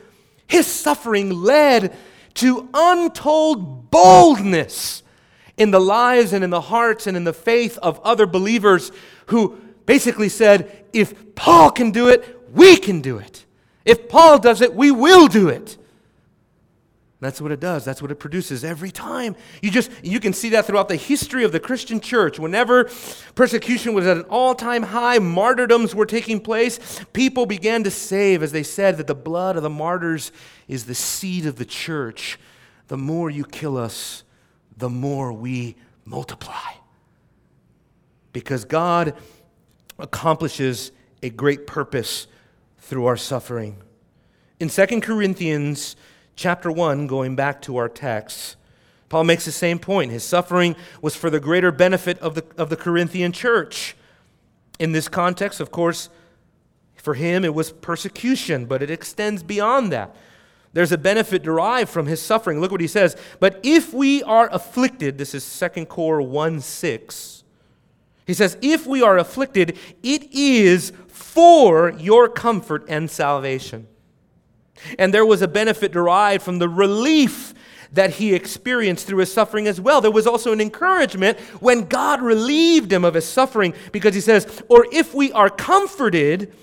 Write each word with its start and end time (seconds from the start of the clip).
his 0.47 0.67
suffering 0.67 1.29
led 1.29 1.95
to 2.35 2.69
untold 2.73 3.89
boldness 3.89 5.03
in 5.57 5.71
the 5.71 5.79
lives 5.79 6.33
and 6.33 6.43
in 6.43 6.49
the 6.49 6.61
hearts 6.61 7.07
and 7.07 7.15
in 7.15 7.23
the 7.23 7.33
faith 7.33 7.77
of 7.77 7.99
other 8.01 8.25
believers 8.25 8.91
who 9.27 9.57
basically 9.85 10.29
said, 10.29 10.85
if 10.93 11.35
Paul 11.35 11.71
can 11.71 11.91
do 11.91 12.09
it, 12.09 12.41
we 12.51 12.75
can 12.75 13.01
do 13.01 13.17
it. 13.17 13.45
If 13.85 14.09
Paul 14.09 14.39
does 14.39 14.61
it, 14.61 14.73
we 14.73 14.91
will 14.91 15.27
do 15.27 15.49
it. 15.49 15.77
That's 17.23 17.39
what 17.39 17.51
it 17.51 17.59
does. 17.59 17.85
That's 17.85 18.01
what 18.01 18.11
it 18.11 18.15
produces 18.15 18.63
every 18.63 18.91
time. 18.91 19.35
You 19.61 19.71
just 19.71 19.89
you 20.03 20.19
can 20.19 20.33
see 20.33 20.49
that 20.49 20.65
throughout 20.65 20.89
the 20.89 20.95
history 20.95 21.43
of 21.43 21.51
the 21.51 21.59
Christian 21.59 21.99
church. 21.99 22.39
Whenever 22.39 22.89
persecution 23.35 23.93
was 23.93 24.05
at 24.05 24.17
an 24.17 24.23
all-time 24.23 24.83
high, 24.83 25.19
martyrdoms 25.19 25.95
were 25.95 26.05
taking 26.05 26.39
place, 26.39 26.99
people 27.13 27.45
began 27.45 27.83
to 27.83 27.91
save 27.91 28.43
as 28.43 28.51
they 28.51 28.63
said 28.63 28.97
that 28.97 29.07
the 29.07 29.15
blood 29.15 29.55
of 29.55 29.63
the 29.63 29.69
martyrs 29.69 30.31
is 30.67 30.85
the 30.85 30.95
seed 30.95 31.45
of 31.45 31.55
the 31.55 31.65
church. 31.65 32.37
The 32.87 32.97
more 32.97 33.29
you 33.29 33.45
kill 33.45 33.77
us, 33.77 34.23
the 34.75 34.89
more 34.89 35.31
we 35.31 35.75
multiply. 36.05 36.73
Because 38.33 38.65
God 38.65 39.15
accomplishes 39.99 40.91
a 41.21 41.29
great 41.29 41.67
purpose 41.67 42.27
through 42.79 43.05
our 43.05 43.17
suffering. 43.17 43.77
In 44.59 44.69
2 44.69 45.01
Corinthians 45.01 45.95
chapter 46.35 46.71
1, 46.71 47.07
going 47.07 47.35
back 47.35 47.61
to 47.63 47.77
our 47.77 47.89
text, 47.89 48.55
Paul 49.09 49.25
makes 49.25 49.45
the 49.45 49.51
same 49.51 49.79
point. 49.79 50.11
His 50.11 50.23
suffering 50.23 50.75
was 51.01 51.15
for 51.15 51.29
the 51.29 51.39
greater 51.39 51.71
benefit 51.71 52.17
of 52.19 52.35
the, 52.35 52.43
of 52.57 52.69
the 52.69 52.75
Corinthian 52.75 53.31
church. 53.31 53.95
In 54.79 54.91
this 54.91 55.07
context, 55.07 55.59
of 55.59 55.71
course, 55.71 56.09
for 56.95 57.13
him 57.13 57.45
it 57.45 57.53
was 57.53 57.71
persecution, 57.71 58.65
but 58.65 58.81
it 58.81 58.89
extends 58.89 59.43
beyond 59.43 59.91
that. 59.91 60.15
There's 60.73 60.91
a 60.91 60.97
benefit 60.97 61.43
derived 61.43 61.91
from 61.91 62.07
his 62.07 62.21
suffering. 62.21 62.59
Look 62.59 62.71
what 62.71 62.81
he 62.81 62.87
says. 62.87 63.15
But 63.39 63.59
if 63.61 63.93
we 63.93 64.23
are 64.23 64.49
afflicted, 64.51 65.19
this 65.19 65.35
is 65.35 65.59
2 65.75 65.85
Cor 65.85 66.21
1 66.21 66.61
6. 66.61 67.43
He 68.25 68.33
says, 68.33 68.57
If 68.61 68.87
we 68.87 69.03
are 69.03 69.17
afflicted, 69.17 69.77
it 70.01 70.33
is 70.33 70.91
for 71.07 71.91
your 71.91 72.27
comfort 72.27 72.85
and 72.87 73.11
salvation. 73.11 73.87
And 74.97 75.13
there 75.13 75.25
was 75.25 75.41
a 75.41 75.47
benefit 75.47 75.91
derived 75.91 76.43
from 76.43 76.59
the 76.59 76.69
relief 76.69 77.53
that 77.93 78.09
he 78.11 78.33
experienced 78.33 79.05
through 79.05 79.19
his 79.19 79.31
suffering 79.31 79.67
as 79.67 79.79
well. 79.79 80.01
There 80.01 80.11
was 80.11 80.25
also 80.25 80.51
an 80.51 80.59
encouragement 80.59 81.39
when 81.59 81.85
God 81.87 82.21
relieved 82.21 82.91
him 82.91 83.05
of 83.05 83.13
his 83.13 83.27
suffering 83.27 83.73
because 83.91 84.15
he 84.15 84.21
says, 84.21 84.63
Or 84.67 84.87
if 84.91 85.13
we 85.13 85.31
are 85.31 85.49
comforted, 85.49 86.53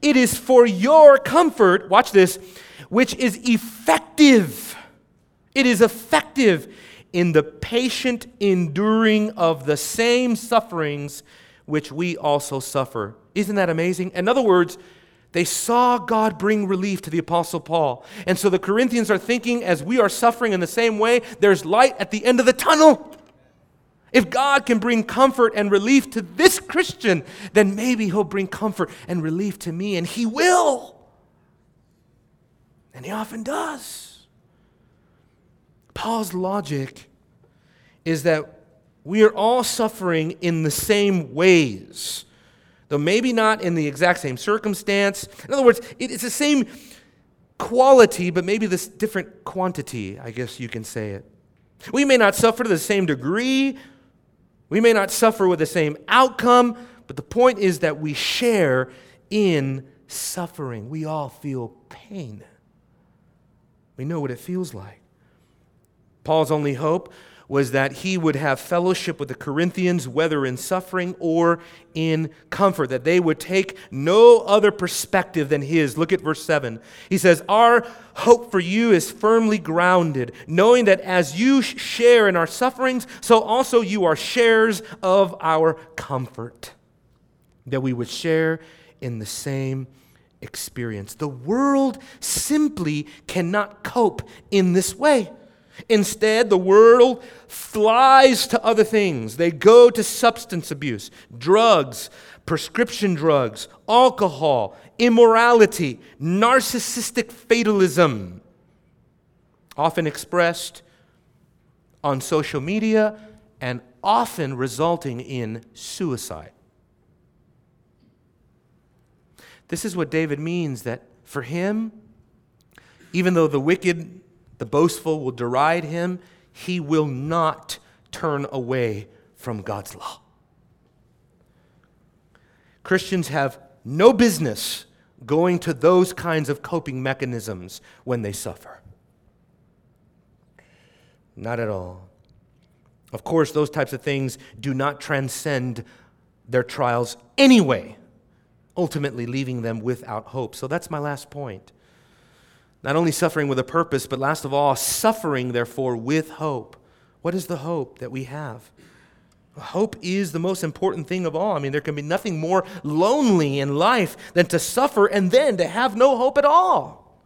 it 0.00 0.16
is 0.16 0.36
for 0.38 0.64
your 0.64 1.18
comfort, 1.18 1.90
watch 1.90 2.12
this, 2.12 2.38
which 2.88 3.14
is 3.16 3.36
effective. 3.48 4.76
It 5.54 5.66
is 5.66 5.80
effective 5.80 6.72
in 7.12 7.32
the 7.32 7.42
patient 7.42 8.26
enduring 8.38 9.30
of 9.32 9.66
the 9.66 9.76
same 9.76 10.36
sufferings 10.36 11.24
which 11.64 11.90
we 11.90 12.16
also 12.16 12.60
suffer. 12.60 13.16
Isn't 13.34 13.56
that 13.56 13.68
amazing? 13.68 14.12
In 14.12 14.28
other 14.28 14.42
words, 14.42 14.78
they 15.36 15.44
saw 15.44 15.98
God 15.98 16.38
bring 16.38 16.66
relief 16.66 17.02
to 17.02 17.10
the 17.10 17.18
Apostle 17.18 17.60
Paul. 17.60 18.06
And 18.26 18.38
so 18.38 18.48
the 18.48 18.58
Corinthians 18.58 19.10
are 19.10 19.18
thinking, 19.18 19.62
as 19.62 19.82
we 19.82 20.00
are 20.00 20.08
suffering 20.08 20.54
in 20.54 20.60
the 20.60 20.66
same 20.66 20.98
way, 20.98 21.20
there's 21.40 21.66
light 21.66 21.94
at 21.98 22.10
the 22.10 22.24
end 22.24 22.40
of 22.40 22.46
the 22.46 22.54
tunnel. 22.54 23.14
If 24.12 24.30
God 24.30 24.64
can 24.64 24.78
bring 24.78 25.04
comfort 25.04 25.52
and 25.54 25.70
relief 25.70 26.08
to 26.12 26.22
this 26.22 26.58
Christian, 26.58 27.22
then 27.52 27.76
maybe 27.76 28.06
He'll 28.06 28.24
bring 28.24 28.46
comfort 28.46 28.88
and 29.08 29.22
relief 29.22 29.58
to 29.58 29.72
me, 29.72 29.96
and 29.96 30.06
He 30.06 30.24
will. 30.24 30.96
And 32.94 33.04
He 33.04 33.12
often 33.12 33.42
does. 33.42 34.26
Paul's 35.92 36.32
logic 36.32 37.10
is 38.06 38.22
that 38.22 38.62
we 39.04 39.22
are 39.22 39.34
all 39.34 39.62
suffering 39.62 40.38
in 40.40 40.62
the 40.62 40.70
same 40.70 41.34
ways 41.34 42.24
though 42.88 42.98
maybe 42.98 43.32
not 43.32 43.62
in 43.62 43.74
the 43.74 43.86
exact 43.86 44.20
same 44.20 44.36
circumstance. 44.36 45.28
In 45.46 45.52
other 45.52 45.64
words, 45.64 45.80
it's 45.98 46.22
the 46.22 46.30
same 46.30 46.66
quality, 47.58 48.30
but 48.30 48.44
maybe 48.44 48.66
this 48.66 48.86
different 48.86 49.44
quantity, 49.44 50.18
I 50.18 50.30
guess 50.30 50.60
you 50.60 50.68
can 50.68 50.84
say 50.84 51.10
it. 51.10 51.24
We 51.92 52.04
may 52.04 52.16
not 52.16 52.34
suffer 52.34 52.62
to 52.62 52.68
the 52.68 52.78
same 52.78 53.06
degree, 53.06 53.78
we 54.68 54.80
may 54.80 54.92
not 54.92 55.10
suffer 55.10 55.46
with 55.46 55.58
the 55.58 55.66
same 55.66 55.96
outcome, 56.08 56.76
but 57.06 57.16
the 57.16 57.22
point 57.22 57.58
is 57.58 57.80
that 57.80 57.98
we 58.00 58.14
share 58.14 58.90
in 59.30 59.86
suffering. 60.08 60.88
We 60.88 61.04
all 61.04 61.28
feel 61.28 61.68
pain. 61.88 62.42
We 63.96 64.04
know 64.04 64.20
what 64.20 64.30
it 64.30 64.40
feels 64.40 64.74
like. 64.74 65.00
Paul's 66.24 66.50
only 66.50 66.74
hope 66.74 67.12
was 67.48 67.70
that 67.70 67.92
he 67.92 68.18
would 68.18 68.36
have 68.36 68.58
fellowship 68.58 69.20
with 69.20 69.28
the 69.28 69.34
Corinthians, 69.34 70.08
whether 70.08 70.44
in 70.44 70.56
suffering 70.56 71.14
or 71.18 71.60
in 71.94 72.30
comfort, 72.50 72.88
that 72.88 73.04
they 73.04 73.20
would 73.20 73.38
take 73.38 73.76
no 73.90 74.40
other 74.40 74.72
perspective 74.72 75.48
than 75.48 75.62
his. 75.62 75.96
Look 75.96 76.12
at 76.12 76.20
verse 76.20 76.42
7. 76.44 76.80
He 77.08 77.18
says, 77.18 77.42
Our 77.48 77.86
hope 78.14 78.50
for 78.50 78.58
you 78.58 78.92
is 78.92 79.10
firmly 79.10 79.58
grounded, 79.58 80.32
knowing 80.46 80.86
that 80.86 81.00
as 81.00 81.38
you 81.38 81.62
share 81.62 82.28
in 82.28 82.36
our 82.36 82.46
sufferings, 82.46 83.06
so 83.20 83.40
also 83.40 83.80
you 83.80 84.04
are 84.04 84.16
sharers 84.16 84.82
of 85.02 85.36
our 85.40 85.74
comfort. 85.94 86.72
That 87.66 87.80
we 87.80 87.92
would 87.92 88.08
share 88.08 88.60
in 89.00 89.18
the 89.18 89.26
same 89.26 89.86
experience. 90.40 91.14
The 91.14 91.28
world 91.28 91.98
simply 92.20 93.06
cannot 93.26 93.84
cope 93.84 94.28
in 94.50 94.72
this 94.72 94.94
way. 94.94 95.30
Instead, 95.88 96.50
the 96.50 96.58
world 96.58 97.22
flies 97.48 98.46
to 98.48 98.62
other 98.64 98.84
things. 98.84 99.36
They 99.36 99.50
go 99.50 99.90
to 99.90 100.02
substance 100.02 100.70
abuse, 100.70 101.10
drugs, 101.36 102.10
prescription 102.46 103.14
drugs, 103.14 103.68
alcohol, 103.88 104.76
immorality, 104.98 106.00
narcissistic 106.20 107.30
fatalism, 107.30 108.40
often 109.76 110.06
expressed 110.06 110.82
on 112.02 112.20
social 112.20 112.60
media 112.60 113.18
and 113.60 113.80
often 114.02 114.56
resulting 114.56 115.20
in 115.20 115.64
suicide. 115.74 116.52
This 119.68 119.84
is 119.84 119.96
what 119.96 120.10
David 120.10 120.38
means 120.38 120.82
that 120.82 121.02
for 121.24 121.42
him, 121.42 121.92
even 123.12 123.34
though 123.34 123.48
the 123.48 123.60
wicked 123.60 124.20
the 124.58 124.66
boastful 124.66 125.20
will 125.20 125.32
deride 125.32 125.84
him. 125.84 126.18
He 126.52 126.80
will 126.80 127.06
not 127.06 127.78
turn 128.10 128.46
away 128.50 129.08
from 129.34 129.62
God's 129.62 129.94
law. 129.94 130.20
Christians 132.82 133.28
have 133.28 133.58
no 133.84 134.12
business 134.12 134.86
going 135.24 135.58
to 135.60 135.74
those 135.74 136.12
kinds 136.12 136.48
of 136.48 136.62
coping 136.62 137.02
mechanisms 137.02 137.80
when 138.04 138.22
they 138.22 138.32
suffer. 138.32 138.80
Not 141.34 141.60
at 141.60 141.68
all. 141.68 142.08
Of 143.12 143.24
course, 143.24 143.52
those 143.52 143.70
types 143.70 143.92
of 143.92 144.02
things 144.02 144.38
do 144.58 144.74
not 144.74 145.00
transcend 145.00 145.84
their 146.48 146.62
trials 146.62 147.16
anyway, 147.36 147.96
ultimately 148.76 149.26
leaving 149.26 149.62
them 149.62 149.80
without 149.80 150.26
hope. 150.26 150.54
So 150.54 150.66
that's 150.66 150.90
my 150.90 150.98
last 150.98 151.30
point. 151.30 151.72
Not 152.86 152.94
only 152.94 153.10
suffering 153.10 153.48
with 153.48 153.58
a 153.58 153.64
purpose, 153.64 154.06
but 154.06 154.20
last 154.20 154.44
of 154.44 154.54
all, 154.54 154.76
suffering, 154.76 155.50
therefore, 155.50 155.96
with 155.96 156.30
hope. 156.30 156.76
What 157.20 157.34
is 157.34 157.48
the 157.48 157.56
hope 157.56 157.98
that 157.98 158.12
we 158.12 158.24
have? 158.24 158.70
Hope 159.58 159.96
is 160.02 160.30
the 160.30 160.38
most 160.38 160.62
important 160.62 161.08
thing 161.08 161.26
of 161.26 161.34
all. 161.34 161.56
I 161.56 161.58
mean, 161.58 161.72
there 161.72 161.80
can 161.80 161.96
be 161.96 162.02
nothing 162.02 162.38
more 162.38 162.64
lonely 162.84 163.58
in 163.58 163.74
life 163.74 164.16
than 164.34 164.46
to 164.46 164.60
suffer 164.60 165.06
and 165.06 165.32
then 165.32 165.56
to 165.56 165.66
have 165.66 165.96
no 165.96 166.16
hope 166.16 166.38
at 166.38 166.44
all. 166.44 167.18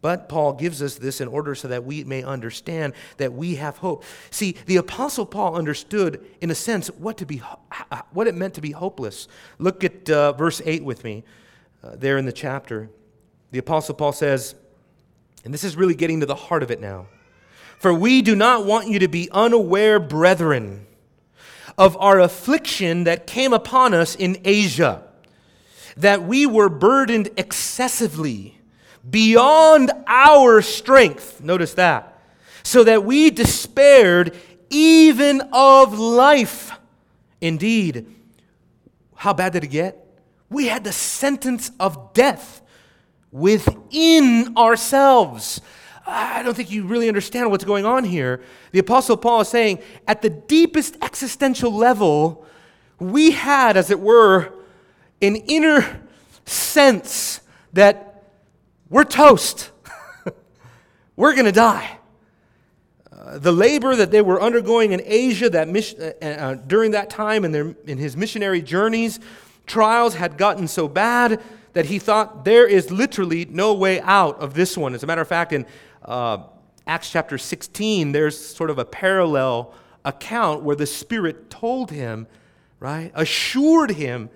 But 0.00 0.28
Paul 0.28 0.52
gives 0.52 0.80
us 0.80 0.94
this 0.94 1.20
in 1.20 1.26
order 1.26 1.56
so 1.56 1.66
that 1.66 1.82
we 1.82 2.04
may 2.04 2.22
understand 2.22 2.92
that 3.16 3.32
we 3.32 3.56
have 3.56 3.78
hope. 3.78 4.04
See, 4.30 4.54
the 4.66 4.76
apostle 4.76 5.26
Paul 5.26 5.56
understood 5.56 6.24
in 6.40 6.52
a 6.52 6.54
sense 6.54 6.86
what 6.92 7.16
to 7.18 7.26
be 7.26 7.42
what 8.12 8.28
it 8.28 8.36
meant 8.36 8.54
to 8.54 8.60
be 8.60 8.70
hopeless. 8.70 9.26
Look 9.58 9.82
at 9.82 10.08
uh, 10.08 10.32
verse 10.34 10.62
8 10.64 10.84
with 10.84 11.02
me. 11.02 11.24
Uh, 11.82 11.96
there 11.96 12.18
in 12.18 12.24
the 12.24 12.32
chapter. 12.32 12.88
The 13.54 13.60
Apostle 13.60 13.94
Paul 13.94 14.10
says, 14.10 14.56
and 15.44 15.54
this 15.54 15.62
is 15.62 15.76
really 15.76 15.94
getting 15.94 16.18
to 16.18 16.26
the 16.26 16.34
heart 16.34 16.64
of 16.64 16.72
it 16.72 16.80
now. 16.80 17.06
For 17.78 17.94
we 17.94 18.20
do 18.20 18.34
not 18.34 18.66
want 18.66 18.88
you 18.88 18.98
to 18.98 19.06
be 19.06 19.28
unaware, 19.30 20.00
brethren, 20.00 20.88
of 21.78 21.96
our 21.98 22.18
affliction 22.18 23.04
that 23.04 23.28
came 23.28 23.52
upon 23.52 23.94
us 23.94 24.16
in 24.16 24.38
Asia, 24.44 25.04
that 25.96 26.24
we 26.24 26.46
were 26.46 26.68
burdened 26.68 27.30
excessively 27.36 28.58
beyond 29.08 29.92
our 30.08 30.60
strength. 30.60 31.40
Notice 31.40 31.74
that. 31.74 32.20
So 32.64 32.82
that 32.82 33.04
we 33.04 33.30
despaired 33.30 34.36
even 34.68 35.42
of 35.52 35.96
life. 35.96 36.72
Indeed, 37.40 38.12
how 39.14 39.32
bad 39.32 39.52
did 39.52 39.62
it 39.62 39.68
get? 39.68 40.04
We 40.50 40.66
had 40.66 40.82
the 40.82 40.90
sentence 40.90 41.70
of 41.78 42.14
death 42.14 42.62
within 43.34 44.56
ourselves. 44.56 45.60
I 46.06 46.44
don't 46.44 46.54
think 46.54 46.70
you 46.70 46.86
really 46.86 47.08
understand 47.08 47.50
what's 47.50 47.64
going 47.64 47.84
on 47.84 48.04
here. 48.04 48.42
The 48.70 48.78
Apostle 48.78 49.16
Paul 49.16 49.40
is 49.40 49.48
saying, 49.48 49.80
at 50.06 50.22
the 50.22 50.30
deepest 50.30 50.96
existential 51.02 51.72
level, 51.72 52.46
we 53.00 53.32
had, 53.32 53.76
as 53.76 53.90
it 53.90 53.98
were, 53.98 54.52
an 55.20 55.34
inner 55.34 56.02
sense 56.44 57.40
that 57.72 58.22
we're 58.88 59.02
toast. 59.02 59.72
we're 61.16 61.32
going 61.32 61.46
to 61.46 61.52
die. 61.52 61.98
Uh, 63.10 63.38
the 63.38 63.50
labor 63.50 63.96
that 63.96 64.12
they 64.12 64.22
were 64.22 64.40
undergoing 64.40 64.92
in 64.92 65.02
Asia 65.04 65.50
that 65.50 65.66
mission, 65.66 66.00
uh, 66.00 66.24
uh, 66.24 66.54
during 66.54 66.92
that 66.92 67.10
time 67.10 67.44
in, 67.44 67.50
their, 67.50 67.74
in 67.86 67.98
his 67.98 68.16
missionary 68.16 68.62
journeys, 68.62 69.18
trials 69.66 70.14
had 70.14 70.38
gotten 70.38 70.68
so 70.68 70.86
bad 70.86 71.42
that 71.74 71.86
he 71.86 71.98
thought 71.98 72.44
there 72.44 72.66
is 72.66 72.90
literally 72.90 73.44
no 73.44 73.74
way 73.74 74.00
out 74.00 74.40
of 74.40 74.54
this 74.54 74.76
one. 74.76 74.94
As 74.94 75.02
a 75.02 75.06
matter 75.06 75.20
of 75.20 75.28
fact, 75.28 75.52
in 75.52 75.66
uh, 76.04 76.38
Acts 76.86 77.10
chapter 77.10 77.36
16, 77.36 78.12
there's 78.12 78.38
sort 78.38 78.70
of 78.70 78.78
a 78.78 78.84
parallel 78.84 79.74
account 80.04 80.62
where 80.62 80.76
the 80.76 80.86
Spirit 80.86 81.50
told 81.50 81.90
him, 81.90 82.26
right, 82.80 83.10
assured 83.14 83.92
him 83.92 84.30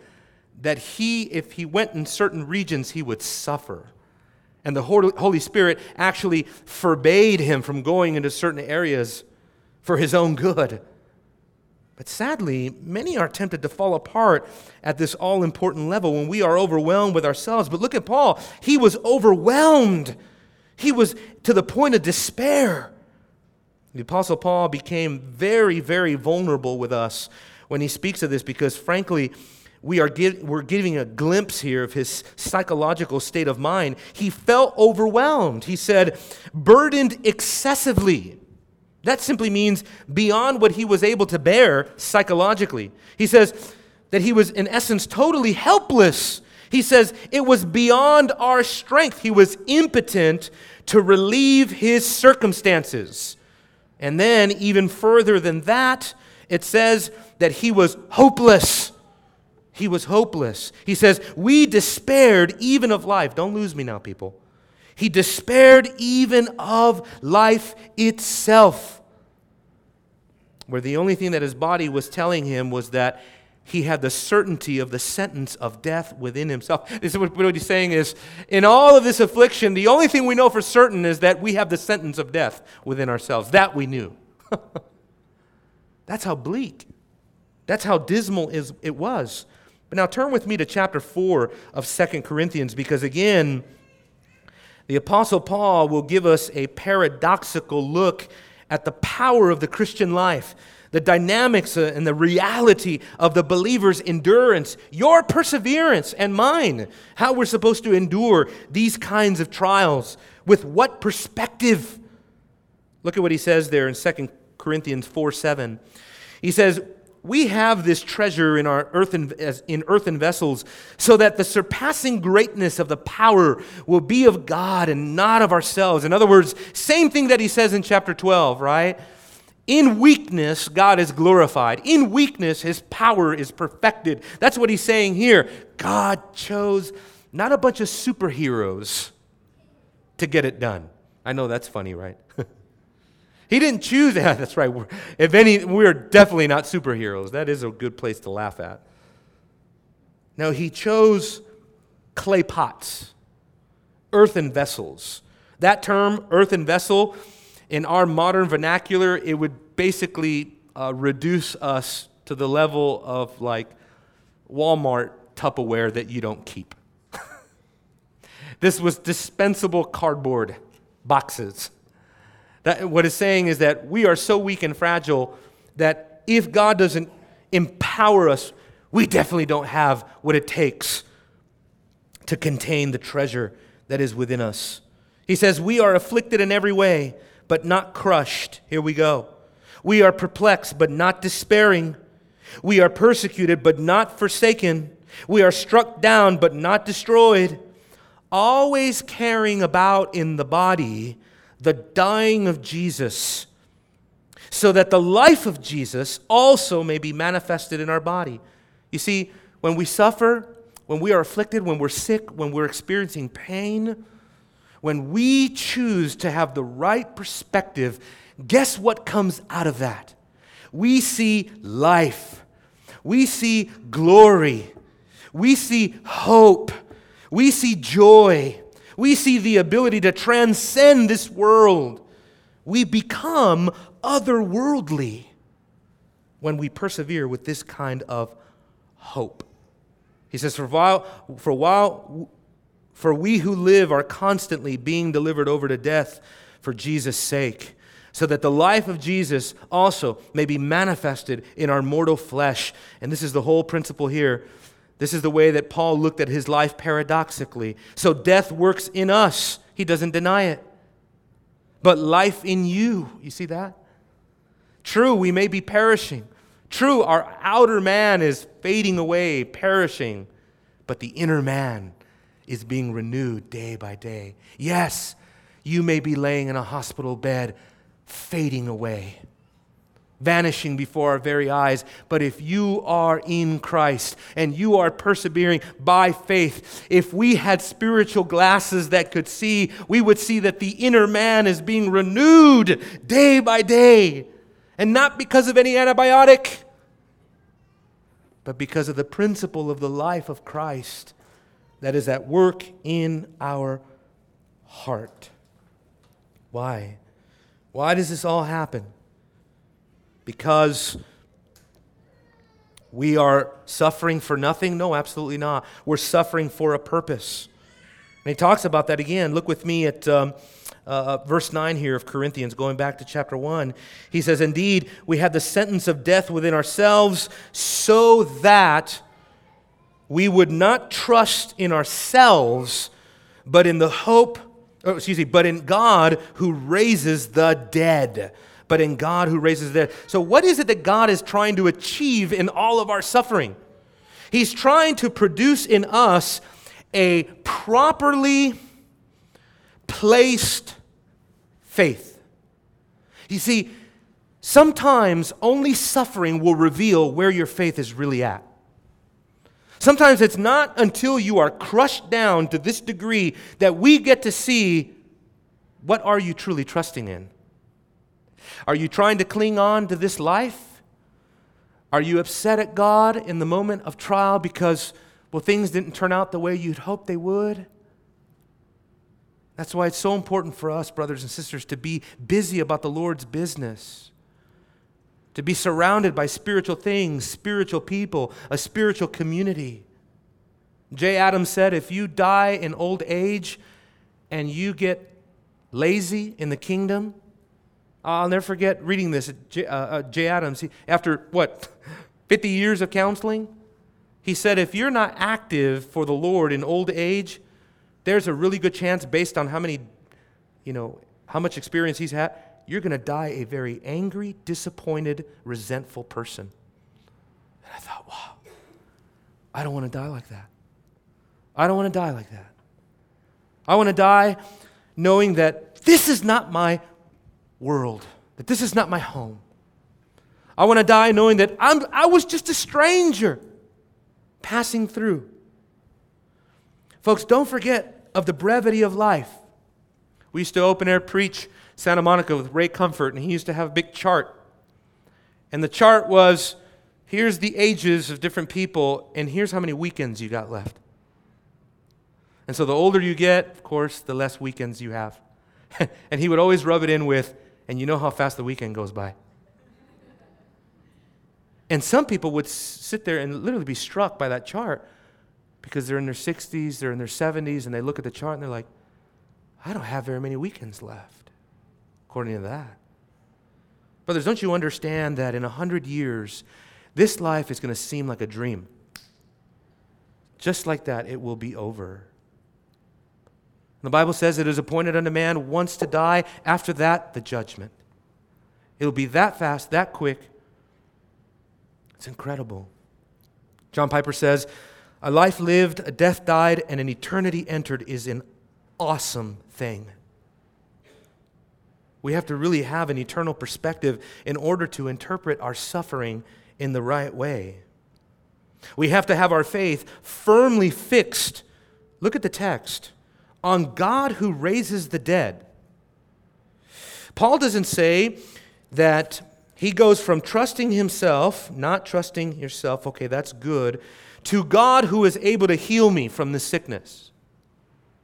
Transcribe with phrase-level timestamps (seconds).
[0.61, 3.87] that he, if he went in certain regions, he would suffer.
[4.65, 9.25] And the Holy Spirit actually forbade him from going into certain areas
[9.81, 10.83] for his own good.
[11.99, 14.49] But sadly, many are tempted to fall apart
[14.85, 17.69] at this all important level when we are overwhelmed with ourselves.
[17.69, 18.39] But look at Paul.
[18.63, 20.17] He was overwhelmed,
[20.77, 22.93] he was to the point of despair.
[23.97, 27.29] The Apostle Paul became very, very vulnerable with us
[27.67, 29.33] when he speaks of this because, frankly,
[29.83, 33.97] we are give, we're giving a glimpse here of his psychological state of mind.
[34.13, 35.65] He felt overwhelmed.
[35.65, 36.17] He said,
[36.55, 38.39] burdened excessively.
[39.05, 42.91] That simply means beyond what he was able to bear psychologically.
[43.17, 43.75] He says
[44.11, 46.43] that he was, in essence, totally helpless.
[46.71, 49.21] He says it was beyond our strength.
[49.21, 50.51] He was impotent
[50.87, 53.37] to relieve his circumstances.
[54.01, 56.15] And then, even further than that,
[56.49, 58.93] it says that he was hopeless.
[59.73, 60.73] He was hopeless.
[60.87, 63.35] He says, We despaired even of life.
[63.35, 64.35] Don't lose me now, people.
[64.99, 69.01] He despaired even of life itself.
[70.67, 73.23] Where the only thing that his body was telling him was that
[73.63, 76.89] he had the certainty of the sentence of death within himself.
[77.01, 78.17] This is what, what he's saying is,
[78.49, 81.55] in all of this affliction, the only thing we know for certain is that we
[81.55, 83.53] have the sentence of death within ourselves.
[83.53, 84.17] That we knew.
[86.07, 86.89] That's how bleak.
[87.67, 89.47] That's how dismal is, it was.
[89.91, 93.63] But now turn with me to chapter 4 of Second Corinthians because again,
[94.89, 98.27] the Apostle Paul will give us a paradoxical look
[98.71, 100.55] at the power of the Christian life,
[100.91, 107.35] the dynamics uh, and the reality of the believer's endurance, your perseverance and mine, how
[107.35, 110.17] we're supposed to endure these kinds of trials,
[110.47, 111.99] with what perspective.
[113.03, 115.81] Look at what he says there in 2 Corinthians 4 7.
[116.41, 116.81] He says,
[117.23, 119.33] we have this treasure in our earthen,
[119.67, 120.65] in earthen vessels
[120.97, 125.53] so that the surpassing greatness of the power will be of God and not of
[125.53, 126.05] ourselves.
[126.05, 128.99] In other words, same thing that he says in chapter 12, right?
[129.67, 131.83] In weakness, God is glorified.
[131.85, 134.23] In weakness, his power is perfected.
[134.41, 135.51] That's what he's saying here.
[135.77, 136.93] God chose
[137.33, 139.11] not a bunch of superheroes
[140.17, 140.89] to get it done.
[141.25, 142.17] I know that's funny, right?
[143.49, 144.39] He didn't choose that.
[144.39, 144.73] That's right.
[145.19, 147.33] If any, we're definitely not superheroes.
[147.33, 148.83] That is a good place to laugh at.
[150.37, 151.43] No, he chose
[152.15, 153.13] clay pots,
[154.13, 155.23] earthen vessels.
[155.59, 157.17] That term, earthen vessel,
[157.69, 163.69] in our modern vernacular, it would basically uh, reduce us to the level of like
[164.51, 166.75] Walmart Tupperware that you don't keep.
[168.61, 170.57] this was dispensable cardboard
[171.05, 171.71] boxes.
[172.65, 175.37] That, what it's saying is that we are so weak and fragile
[175.77, 177.11] that if God doesn't
[177.53, 178.53] empower us,
[178.91, 181.05] we definitely don't have what it takes
[182.27, 183.53] to contain the treasure
[183.89, 184.81] that is within us.
[185.27, 187.15] He says, We are afflicted in every way,
[187.49, 188.61] but not crushed.
[188.69, 189.29] Here we go.
[189.83, 191.97] We are perplexed, but not despairing.
[192.63, 194.97] We are persecuted, but not forsaken.
[195.27, 197.59] We are struck down, but not destroyed.
[198.31, 201.19] Always carrying about in the body
[201.61, 203.47] the dying of Jesus,
[204.51, 208.41] so that the life of Jesus also may be manifested in our body.
[208.91, 209.31] You see,
[209.61, 210.57] when we suffer,
[210.87, 214.05] when we are afflicted, when we're sick, when we're experiencing pain,
[214.81, 217.99] when we choose to have the right perspective,
[218.47, 220.15] guess what comes out of that?
[220.73, 222.45] We see life.
[223.03, 224.73] We see glory.
[225.33, 226.73] We see hope.
[227.31, 228.61] We see joy
[228.99, 232.05] we see the ability to transcend this world.
[232.65, 233.71] We become
[234.03, 235.27] otherworldly
[236.41, 238.35] when we persevere with this kind of
[238.97, 239.45] hope.
[240.29, 242.29] He says, For while, for while,
[242.93, 246.21] for we who live are constantly being delivered over to death
[246.61, 247.77] for Jesus' sake,
[248.11, 252.75] so that the life of Jesus also may be manifested in our mortal flesh.
[253.01, 254.45] And this is the whole principle here
[254.99, 257.77] this is the way that Paul looked at his life paradoxically.
[257.95, 260.65] So death works in us, he doesn't deny it.
[261.83, 263.77] But life in you, you see that?
[264.83, 266.27] True, we may be perishing.
[266.71, 270.27] True, our outer man is fading away, perishing.
[270.87, 271.95] But the inner man
[272.47, 274.35] is being renewed day by day.
[274.57, 275.15] Yes,
[275.63, 277.55] you may be laying in a hospital bed,
[278.07, 279.21] fading away
[280.21, 281.85] vanishing before our very eyes.
[282.09, 287.63] But if you are in Christ and you are persevering by faith, if we had
[287.63, 292.83] spiritual glasses that could see, we would see that the inner man is being renewed
[293.07, 294.27] day by day.
[294.77, 296.63] And not because of any antibiotic,
[298.45, 301.15] but because of the principle of the life of Christ
[301.81, 303.81] that is at work in our
[304.65, 305.31] heart.
[306.51, 306.99] Why?
[307.73, 308.85] Why does this all happen?
[310.29, 310.99] Because
[312.93, 314.77] we are suffering for nothing?
[314.77, 315.65] No, absolutely not.
[315.87, 317.49] We're suffering for a purpose.
[318.27, 319.33] And he talks about that again.
[319.33, 320.35] Look with me at um,
[320.87, 323.73] uh, uh verse 9 here of Corinthians, going back to chapter 1.
[324.11, 329.01] He says, Indeed, we have the sentence of death within ourselves, so that
[330.11, 332.91] we would not trust in ourselves,
[333.47, 334.39] but in the hope,
[334.85, 338.35] oh, excuse me, but in God who raises the dead
[338.69, 339.95] but in God who raises the dead.
[340.07, 343.57] So, what is it that God is trying to achieve in all of our suffering?
[344.31, 346.41] He's trying to produce in us
[346.95, 348.55] a properly
[349.87, 350.75] placed
[351.63, 352.21] faith.
[353.29, 353.71] You see,
[354.41, 358.45] sometimes only suffering will reveal where your faith is really at.
[359.79, 364.33] Sometimes it's not until you are crushed down to this degree that we get to
[364.33, 364.93] see
[365.83, 367.31] what are you truly trusting in.
[368.67, 370.83] Are you trying to cling on to this life?
[371.93, 374.93] Are you upset at God in the moment of trial because,
[375.33, 377.67] well, things didn't turn out the way you'd hoped they would?
[379.57, 382.91] That's why it's so important for us, brothers and sisters, to be busy about the
[382.91, 384.13] Lord's business,
[385.35, 389.85] to be surrounded by spiritual things, spiritual people, a spiritual community.
[390.95, 393.59] Jay Adams said if you die in old age
[394.31, 395.13] and you get
[395.73, 397.15] lazy in the kingdom,
[398.09, 399.31] I'll never forget reading this.
[399.51, 401.69] Jay, uh, uh, Jay Adams, he, after what,
[402.29, 403.55] 50 years of counseling,
[404.23, 407.39] he said, if you're not active for the Lord in old age,
[408.05, 409.81] there's a really good chance, based on how many,
[410.65, 412.33] you know, how much experience he's had,
[412.67, 416.51] you're going to die a very angry, disappointed, resentful person.
[417.63, 418.37] And I thought, wow,
[419.53, 420.49] I don't want to die like that.
[421.55, 422.53] I don't want to die like that.
[423.67, 424.39] I want to die
[424.97, 426.81] knowing that this is not my
[427.61, 428.07] world,
[428.37, 429.41] that this is not my home.
[430.57, 433.41] I want to die knowing that I'm, I was just a stranger
[434.43, 435.29] passing through.
[437.01, 439.31] Folks, don't forget of the brevity of life.
[440.33, 443.53] We used to open air preach Santa Monica with Ray Comfort, and he used to
[443.53, 444.35] have a big chart.
[445.53, 446.57] And the chart was
[447.07, 450.77] here's the ages of different people, and here's how many weekends you got left.
[452.47, 455.21] And so the older you get, of course, the less weekends you have.
[456.11, 457.35] and he would always rub it in with
[457.69, 459.15] and you know how fast the weekend goes by.
[461.71, 464.89] And some people would sit there and literally be struck by that chart
[465.61, 468.35] because they're in their 60s, they're in their 70s, and they look at the chart
[468.35, 468.67] and they're like,
[469.65, 471.31] I don't have very many weekends left,
[472.09, 472.79] according to that.
[474.07, 476.43] Brothers, don't you understand that in a hundred years,
[476.95, 478.67] this life is going to seem like a dream?
[480.39, 482.08] Just like that, it will be over.
[483.83, 487.71] The Bible says it is appointed unto man once to die, after that, the judgment.
[488.79, 490.21] It'll be that fast, that quick.
[491.95, 492.69] It's incredible.
[493.73, 494.47] John Piper says,
[495.03, 498.23] A life lived, a death died, and an eternity entered is an
[498.81, 499.87] awesome thing.
[502.03, 506.25] We have to really have an eternal perspective in order to interpret our suffering
[506.59, 507.59] in the right way.
[508.77, 511.43] We have to have our faith firmly fixed.
[512.01, 512.93] Look at the text
[513.43, 515.47] on God who raises the dead.
[517.15, 518.19] Paul doesn't say
[518.71, 519.21] that
[519.55, 523.81] he goes from trusting himself, not trusting yourself, okay, that's good,
[524.25, 527.11] to God who is able to heal me from this sickness.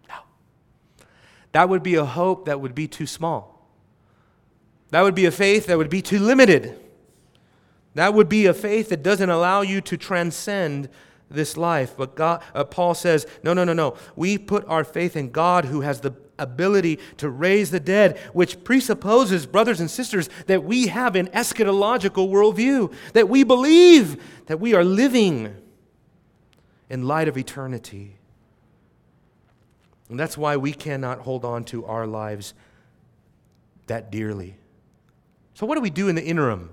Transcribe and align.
No. 0.08 0.16
That 1.52 1.68
would 1.68 1.82
be 1.82 1.94
a 1.94 2.04
hope 2.04 2.46
that 2.46 2.60
would 2.60 2.74
be 2.74 2.88
too 2.88 3.06
small. 3.06 3.68
That 4.90 5.02
would 5.02 5.14
be 5.14 5.26
a 5.26 5.30
faith 5.30 5.66
that 5.66 5.78
would 5.78 5.90
be 5.90 6.02
too 6.02 6.18
limited. 6.18 6.78
That 7.94 8.14
would 8.14 8.28
be 8.28 8.46
a 8.46 8.54
faith 8.54 8.88
that 8.88 9.02
doesn't 9.02 9.30
allow 9.30 9.62
you 9.62 9.80
to 9.82 9.96
transcend 9.96 10.88
this 11.34 11.56
life. 11.56 11.96
But 11.96 12.14
God, 12.14 12.42
uh, 12.54 12.64
Paul 12.64 12.94
says, 12.94 13.26
no, 13.42 13.52
no, 13.52 13.64
no, 13.64 13.72
no. 13.72 13.96
We 14.16 14.38
put 14.38 14.64
our 14.66 14.84
faith 14.84 15.16
in 15.16 15.30
God 15.30 15.66
who 15.66 15.82
has 15.82 16.00
the 16.00 16.14
ability 16.38 16.98
to 17.18 17.28
raise 17.28 17.70
the 17.70 17.80
dead, 17.80 18.18
which 18.32 18.64
presupposes, 18.64 19.46
brothers 19.46 19.80
and 19.80 19.90
sisters, 19.90 20.28
that 20.46 20.64
we 20.64 20.88
have 20.88 21.16
an 21.16 21.28
eschatological 21.28 22.28
worldview, 22.28 22.92
that 23.12 23.28
we 23.28 23.44
believe 23.44 24.22
that 24.46 24.60
we 24.60 24.74
are 24.74 24.84
living 24.84 25.54
in 26.90 27.06
light 27.06 27.28
of 27.28 27.36
eternity. 27.36 28.16
And 30.08 30.18
that's 30.18 30.36
why 30.36 30.56
we 30.56 30.72
cannot 30.72 31.20
hold 31.20 31.44
on 31.44 31.64
to 31.66 31.86
our 31.86 32.06
lives 32.06 32.54
that 33.86 34.10
dearly. 34.10 34.56
So, 35.54 35.66
what 35.66 35.76
do 35.76 35.80
we 35.80 35.90
do 35.90 36.08
in 36.08 36.14
the 36.14 36.24
interim? 36.24 36.70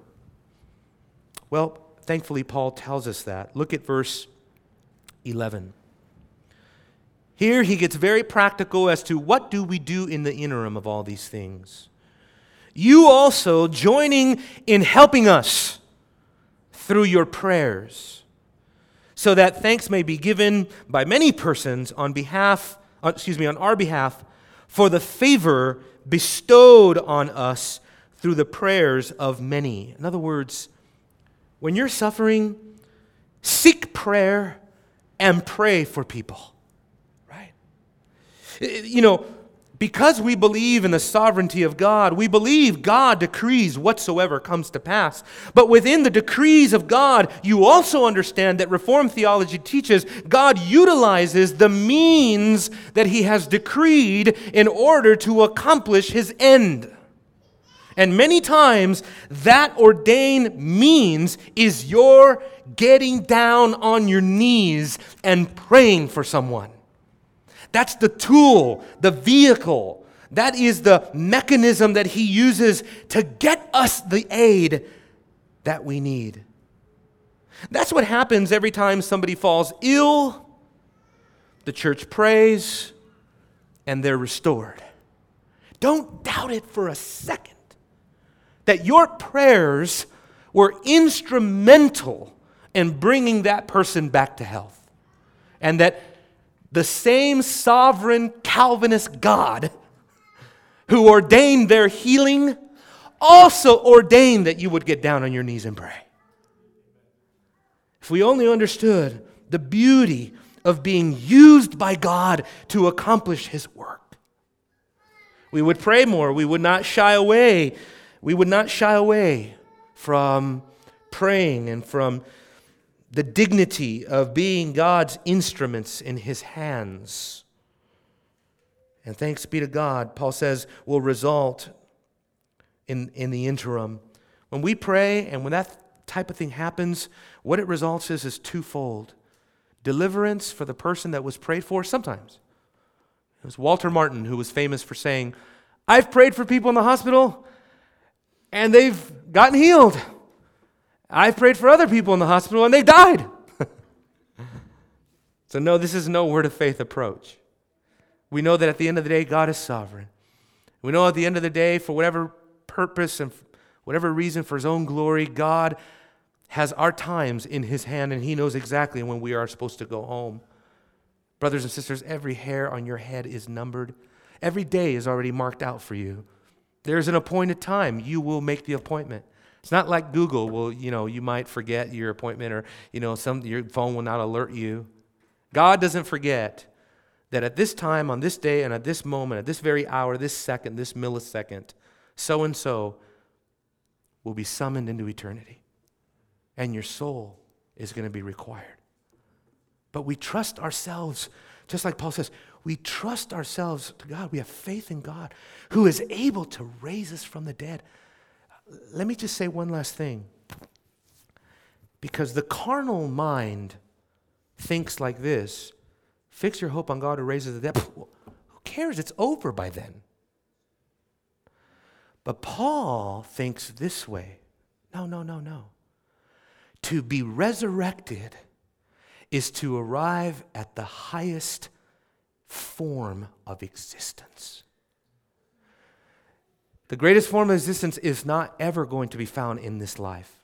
Well, 1.49 1.78
thankfully, 2.01 2.43
Paul 2.43 2.72
tells 2.72 3.07
us 3.07 3.24
that. 3.24 3.55
Look 3.55 3.74
at 3.74 3.86
verse 3.86 4.28
11. 5.26 5.74
Here 7.36 7.63
he 7.63 7.76
gets 7.76 7.95
very 7.95 8.24
practical 8.24 8.89
as 8.89 9.01
to 9.03 9.17
what 9.17 9.49
do 9.49 9.63
we 9.63 9.80
do 9.80 10.05
in 10.05 10.24
the 10.24 10.34
interim 10.34 10.78
of 10.78 10.86
all 10.86 11.01
these 11.01 11.28
things. 11.28 11.89
You 12.74 13.07
also 13.07 13.67
joining 13.67 14.41
in 14.67 14.82
helping 14.84 15.28
us 15.28 15.80
through 16.72 17.05
your 17.05 17.26
prayers, 17.26 18.24
so 19.15 19.36
that 19.36 19.61
thanks 19.61 19.89
may 19.89 20.03
be 20.03 20.17
given 20.17 20.67
by 20.88 21.03
many 21.05 21.32
persons 21.32 21.91
on 21.91 22.13
behalf, 22.13 22.78
uh, 23.03 23.09
excuse 23.09 23.38
me, 23.38 23.45
on 23.45 23.57
our 23.57 23.76
behalf, 23.76 24.24
for 24.67 24.89
the 24.89 24.99
favor 24.99 25.80
bestowed 26.07 26.97
on 26.99 27.30
us 27.30 27.80
through 28.17 28.36
the 28.36 28.45
prayers 28.45 29.11
of 29.11 29.41
many. 29.41 29.95
In 29.97 30.05
other 30.05 30.17
words, 30.17 30.69
when 31.59 31.76
you're 31.76 31.89
suffering, 31.89 32.55
seek 33.41 33.93
prayer 33.93 34.61
and 35.22 35.45
pray 35.45 35.86
for 35.86 36.03
people, 36.03 36.53
right? 37.30 37.53
You 38.59 39.01
know, 39.01 39.26
Because 39.82 40.22
we 40.22 40.36
believe 40.36 40.86
in 40.86 40.91
the 40.91 40.99
sovereignty 40.99 41.63
of 41.63 41.76
God, 41.76 42.13
we 42.13 42.28
believe 42.28 42.84
God 42.84 43.19
decrees 43.19 43.80
whatsoever 43.80 44.39
comes 44.39 44.69
to 44.69 44.80
pass. 44.80 45.24
But 45.55 45.69
within 45.69 46.03
the 46.03 46.11
decrees 46.11 46.72
of 46.72 46.88
God, 46.88 47.34
you 47.41 47.65
also 47.65 48.05
understand 48.05 48.59
that 48.59 48.69
Reformed 48.69 49.11
theology 49.11 49.57
teaches 49.57 50.05
God 50.30 50.59
utilizes 50.59 51.55
the 51.55 51.67
means 51.67 52.69
that 52.93 53.07
He 53.07 53.24
has 53.24 53.47
decreed 53.47 54.38
in 54.53 54.67
order 54.67 55.15
to 55.15 55.41
accomplish 55.41 56.11
His 56.11 56.36
end. 56.39 56.95
And 57.97 58.15
many 58.15 58.39
times, 58.39 59.01
that 59.32 59.76
ordained 59.80 60.57
means 60.59 61.39
is 61.55 61.89
your 61.89 62.43
getting 62.82 63.21
down 63.21 63.75
on 63.75 64.07
your 64.07 64.21
knees 64.21 64.97
and 65.23 65.55
praying 65.55 66.07
for 66.07 66.23
someone. 66.23 66.71
That's 67.71 67.93
the 67.93 68.09
tool, 68.09 68.84
the 69.01 69.11
vehicle. 69.11 70.03
That 70.32 70.55
is 70.55 70.82
the 70.82 71.07
mechanism 71.13 71.93
that 71.93 72.07
he 72.07 72.23
uses 72.23 72.84
to 73.09 73.21
get 73.21 73.69
us 73.71 74.01
the 74.01 74.25
aid 74.32 74.88
that 75.63 75.86
we 75.86 75.99
need. 75.99 76.43
That's 77.69 77.93
what 77.93 78.03
happens 78.03 78.51
every 78.51 78.71
time 78.71 79.03
somebody 79.03 79.36
falls 79.36 79.71
ill. 79.82 80.49
The 81.65 81.71
church 81.71 82.09
prays 82.09 82.93
and 83.86 84.03
they're 84.03 84.17
restored. 84.17 84.82
Don't 85.79 86.23
doubt 86.23 86.51
it 86.51 86.65
for 86.65 86.88
a 86.88 86.95
second 86.95 87.53
that 88.65 88.86
your 88.86 89.05
prayers 89.05 90.07
were 90.51 90.73
instrumental 90.84 92.34
in 92.74 92.99
bringing 92.99 93.43
that 93.43 93.67
person 93.67 94.09
back 94.09 94.38
to 94.38 94.43
health. 94.43 94.78
And 95.59 95.80
that 95.80 96.01
the 96.72 96.84
same 96.84 97.41
sovereign 97.41 98.34
Calvinist 98.43 99.19
God 99.22 99.72
who 100.89 101.09
ordained 101.09 101.69
their 101.69 101.88
healing 101.88 102.57
also 103.19 103.84
ordained 103.84 104.47
that 104.47 104.59
you 104.59 104.69
would 104.69 104.86
get 104.86 105.01
down 105.01 105.24
on 105.24 105.32
your 105.32 105.43
knees 105.43 105.65
and 105.65 105.78
pray. 105.78 105.95
If 108.01 108.09
we 108.09 108.24
only 108.24 108.47
understood 108.47 109.26
the 109.49 109.59
beauty 109.59 110.34
of 110.65 110.82
being 110.82 111.17
used 111.19 111.78
by 111.78 111.95
God 111.95 112.45
to 112.69 112.88
accomplish 112.88 113.47
His 113.47 113.74
work, 113.76 114.01
we 115.51 115.61
would 115.61 115.80
pray 115.80 116.05
more. 116.05 116.34
We 116.34 116.45
would 116.45 116.61
not 116.61 116.86
shy 116.86 117.13
away. 117.13 117.76
We 118.22 118.34
would 118.34 118.47
not 118.47 118.69
shy 118.69 118.93
away 118.93 119.55
from 119.93 120.63
praying 121.11 121.69
and 121.69 121.86
from 121.86 122.24
the 123.12 123.24
dignity 123.24 124.05
of 124.05 124.34
being 124.34 124.72
God's 124.74 125.20
instruments 125.26 125.99
in 125.99 126.18
his 126.18 126.41
hands. 126.41 127.43
And 129.05 129.18
thanks 129.18 129.45
be 129.45 129.59
to 129.59 129.68
God, 129.68 130.16
Paul 130.16 130.32
says, 130.32 130.66
will 130.86 131.01
result 131.01 131.70
in, 132.88 133.12
in 133.14 133.32
the 133.32 133.47
interim. 133.47 133.99
When 134.49 134.62
we 134.62 134.76
pray 134.76 135.28
and 135.28 135.43
when 135.43 135.51
that 135.51 136.07
type 136.07 136.30
of 136.30 136.38
thing 136.38 136.51
happens, 136.51 137.09
what 137.43 137.59
it 137.59 137.68
results 137.68 138.12
is 138.12 138.24
is 138.24 138.39
twofold. 138.39 139.14
Deliverance 139.84 140.51
for 140.51 140.66
the 140.66 140.74
person 140.74 141.12
that 141.12 141.24
was 141.24 141.38
prayed 141.38 141.66
for 141.66 141.84
sometimes. 141.84 142.39
It 143.39 143.45
was 143.45 143.57
Walter 143.57 143.89
Martin 143.89 144.26
who 144.26 144.38
was 144.38 144.51
famous 144.51 144.84
for 144.84 144.93
saying, 144.93 145.34
I've 145.88 146.12
prayed 146.12 146.36
for 146.36 146.45
people 146.45 146.70
in 146.70 146.76
the 146.76 146.84
hospital 146.84 147.45
and 148.51 148.74
they've 148.74 149.32
gotten 149.32 149.57
healed. 149.57 149.99
I've 151.12 151.36
prayed 151.36 151.57
for 151.57 151.68
other 151.68 151.88
people 151.88 152.14
in 152.14 152.20
the 152.20 152.28
hospital 152.28 152.64
and 152.64 152.74
they 152.74 152.84
died. 152.84 153.26
so, 155.47 155.59
no, 155.59 155.78
this 155.78 155.93
is 155.93 156.07
no 156.07 156.26
word 156.26 156.45
of 156.45 156.53
faith 156.53 156.80
approach. 156.80 157.38
We 158.30 158.41
know 158.41 158.55
that 158.55 158.70
at 158.70 158.78
the 158.78 158.88
end 158.88 158.97
of 158.97 159.03
the 159.03 159.09
day, 159.09 159.26
God 159.26 159.49
is 159.49 159.57
sovereign. 159.57 160.07
We 160.82 160.91
know 160.91 161.07
at 161.07 161.14
the 161.14 161.26
end 161.26 161.36
of 161.36 161.43
the 161.43 161.49
day, 161.49 161.78
for 161.78 161.93
whatever 161.93 162.34
purpose 162.66 163.20
and 163.20 163.32
whatever 163.84 164.14
reason 164.14 164.43
for 164.43 164.55
His 164.55 164.66
own 164.66 164.86
glory, 164.86 165.26
God 165.26 165.76
has 166.47 166.72
our 166.74 166.91
times 166.91 167.45
in 167.45 167.64
His 167.64 167.84
hand 167.84 168.14
and 168.14 168.24
He 168.24 168.34
knows 168.34 168.55
exactly 168.55 169.03
when 169.03 169.20
we 169.20 169.34
are 169.34 169.47
supposed 169.47 169.80
to 169.80 169.86
go 169.86 170.03
home. 170.03 170.41
Brothers 171.39 171.64
and 171.64 171.72
sisters, 171.72 172.03
every 172.03 172.36
hair 172.36 172.72
on 172.72 172.86
your 172.86 172.97
head 172.97 173.26
is 173.26 173.49
numbered. 173.49 173.93
Every 174.41 174.64
day 174.64 174.95
is 174.95 175.07
already 175.07 175.32
marked 175.32 175.62
out 175.62 175.82
for 175.82 175.95
you. 175.95 176.24
There's 176.84 177.07
an 177.07 177.16
appointed 177.16 177.62
time. 177.62 177.99
You 177.99 178.22
will 178.22 178.41
make 178.41 178.66
the 178.66 178.74
appointment. 178.74 179.26
It's 179.62 179.72
not 179.72 179.88
like 179.88 180.12
Google. 180.12 180.49
Well, 180.49 180.72
you 180.72 180.89
know, 180.89 181.05
you 181.05 181.22
might 181.22 181.47
forget 181.47 181.93
your 181.93 182.09
appointment 182.09 182.53
or, 182.53 182.64
you 182.91 182.99
know, 182.99 183.16
some, 183.16 183.41
your 183.41 183.64
phone 183.64 183.93
will 183.93 184.01
not 184.01 184.20
alert 184.20 184.51
you. 184.51 184.88
God 185.53 185.80
doesn't 185.80 186.05
forget 186.05 186.66
that 187.30 187.43
at 187.43 187.55
this 187.55 187.74
time, 187.74 188.09
on 188.09 188.20
this 188.20 188.38
day, 188.38 188.64
and 188.64 188.74
at 188.74 188.84
this 188.84 189.05
moment, 189.05 189.39
at 189.39 189.45
this 189.45 189.59
very 189.59 189.88
hour, 189.88 190.18
this 190.18 190.36
second, 190.36 190.76
this 190.76 190.93
millisecond, 190.93 191.74
so 192.16 192.43
and 192.43 192.55
so 192.55 192.97
will 194.24 194.34
be 194.34 194.43
summoned 194.43 194.89
into 194.89 195.07
eternity. 195.07 195.62
And 196.57 196.74
your 196.74 196.84
soul 196.84 197.39
is 197.76 197.93
going 197.93 198.05
to 198.05 198.12
be 198.12 198.22
required. 198.22 198.78
But 199.91 200.03
we 200.03 200.16
trust 200.16 200.59
ourselves, 200.59 201.30
just 201.68 201.86
like 201.86 201.97
Paul 201.97 202.12
says, 202.12 202.32
we 202.64 202.76
trust 202.76 203.34
ourselves 203.34 203.93
to 203.97 204.07
God. 204.07 204.32
We 204.32 204.38
have 204.38 204.47
faith 204.47 204.91
in 204.91 205.01
God 205.01 205.34
who 205.70 205.88
is 205.88 206.03
able 206.09 206.45
to 206.45 206.70
raise 206.82 207.12
us 207.12 207.24
from 207.24 207.45
the 207.45 207.53
dead 207.53 207.82
let 208.93 209.07
me 209.07 209.15
just 209.15 209.36
say 209.36 209.47
one 209.47 209.69
last 209.69 209.95
thing. 209.95 210.26
Because 211.99 212.34
the 212.34 212.41
carnal 212.41 213.07
mind 213.07 213.76
thinks 214.57 214.99
like 214.99 215.22
this 215.22 215.72
fix 216.30 216.61
your 216.61 216.72
hope 216.72 216.89
on 216.89 216.99
God 216.99 217.19
who 217.19 217.24
raises 217.24 217.59
the 217.59 217.72
dead. 217.72 217.78
Who 217.95 218.59
cares? 218.63 218.99
It's 218.99 219.11
over 219.17 219.51
by 219.51 219.69
then. 219.69 220.01
But 222.24 222.41
Paul 222.41 223.24
thinks 223.24 223.69
this 223.69 224.07
way 224.07 224.39
no, 224.93 225.05
no, 225.05 225.24
no, 225.24 225.39
no. 225.39 225.65
To 226.84 227.01
be 227.01 227.22
resurrected 227.22 228.36
is 229.30 229.51
to 229.51 229.78
arrive 229.78 230.43
at 230.53 230.76
the 230.76 230.84
highest 230.84 231.69
form 232.47 233.30
of 233.47 233.63
existence. 233.63 234.63
The 236.91 236.97
greatest 236.97 237.29
form 237.29 237.49
of 237.49 237.53
existence 237.53 237.97
is 237.99 238.25
not 238.25 238.53
ever 238.59 238.85
going 238.85 239.07
to 239.09 239.17
be 239.17 239.25
found 239.25 239.59
in 239.59 239.77
this 239.77 239.97
life. 239.97 240.41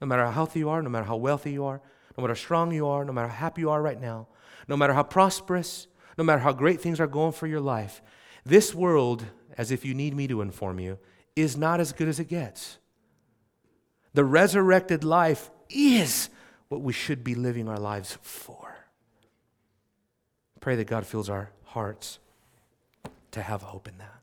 No 0.00 0.06
matter 0.06 0.24
how 0.24 0.30
healthy 0.30 0.60
you 0.60 0.70
are, 0.70 0.80
no 0.80 0.88
matter 0.88 1.04
how 1.04 1.16
wealthy 1.16 1.52
you 1.52 1.66
are, 1.66 1.82
no 2.16 2.22
matter 2.22 2.32
how 2.32 2.38
strong 2.40 2.72
you 2.72 2.86
are, 2.86 3.04
no 3.04 3.12
matter 3.12 3.28
how 3.28 3.36
happy 3.36 3.60
you 3.60 3.68
are 3.68 3.82
right 3.82 4.00
now, 4.00 4.26
no 4.66 4.74
matter 4.74 4.94
how 4.94 5.02
prosperous, 5.02 5.88
no 6.16 6.24
matter 6.24 6.38
how 6.38 6.54
great 6.54 6.80
things 6.80 6.98
are 6.98 7.06
going 7.06 7.32
for 7.32 7.46
your 7.46 7.60
life, 7.60 8.00
this 8.42 8.74
world, 8.74 9.26
as 9.58 9.70
if 9.70 9.84
you 9.84 9.92
need 9.92 10.16
me 10.16 10.26
to 10.28 10.40
inform 10.40 10.80
you, 10.80 10.98
is 11.36 11.58
not 11.58 11.78
as 11.78 11.92
good 11.92 12.08
as 12.08 12.18
it 12.18 12.28
gets. 12.28 12.78
The 14.14 14.24
resurrected 14.24 15.04
life 15.04 15.50
is 15.68 16.30
what 16.68 16.80
we 16.80 16.94
should 16.94 17.22
be 17.22 17.34
living 17.34 17.68
our 17.68 17.78
lives 17.78 18.16
for. 18.22 18.74
Pray 20.58 20.74
that 20.74 20.86
God 20.86 21.04
fills 21.04 21.28
our 21.28 21.50
hearts 21.64 22.18
to 23.32 23.42
have 23.42 23.60
hope 23.60 23.86
in 23.86 23.98
that. 23.98 24.21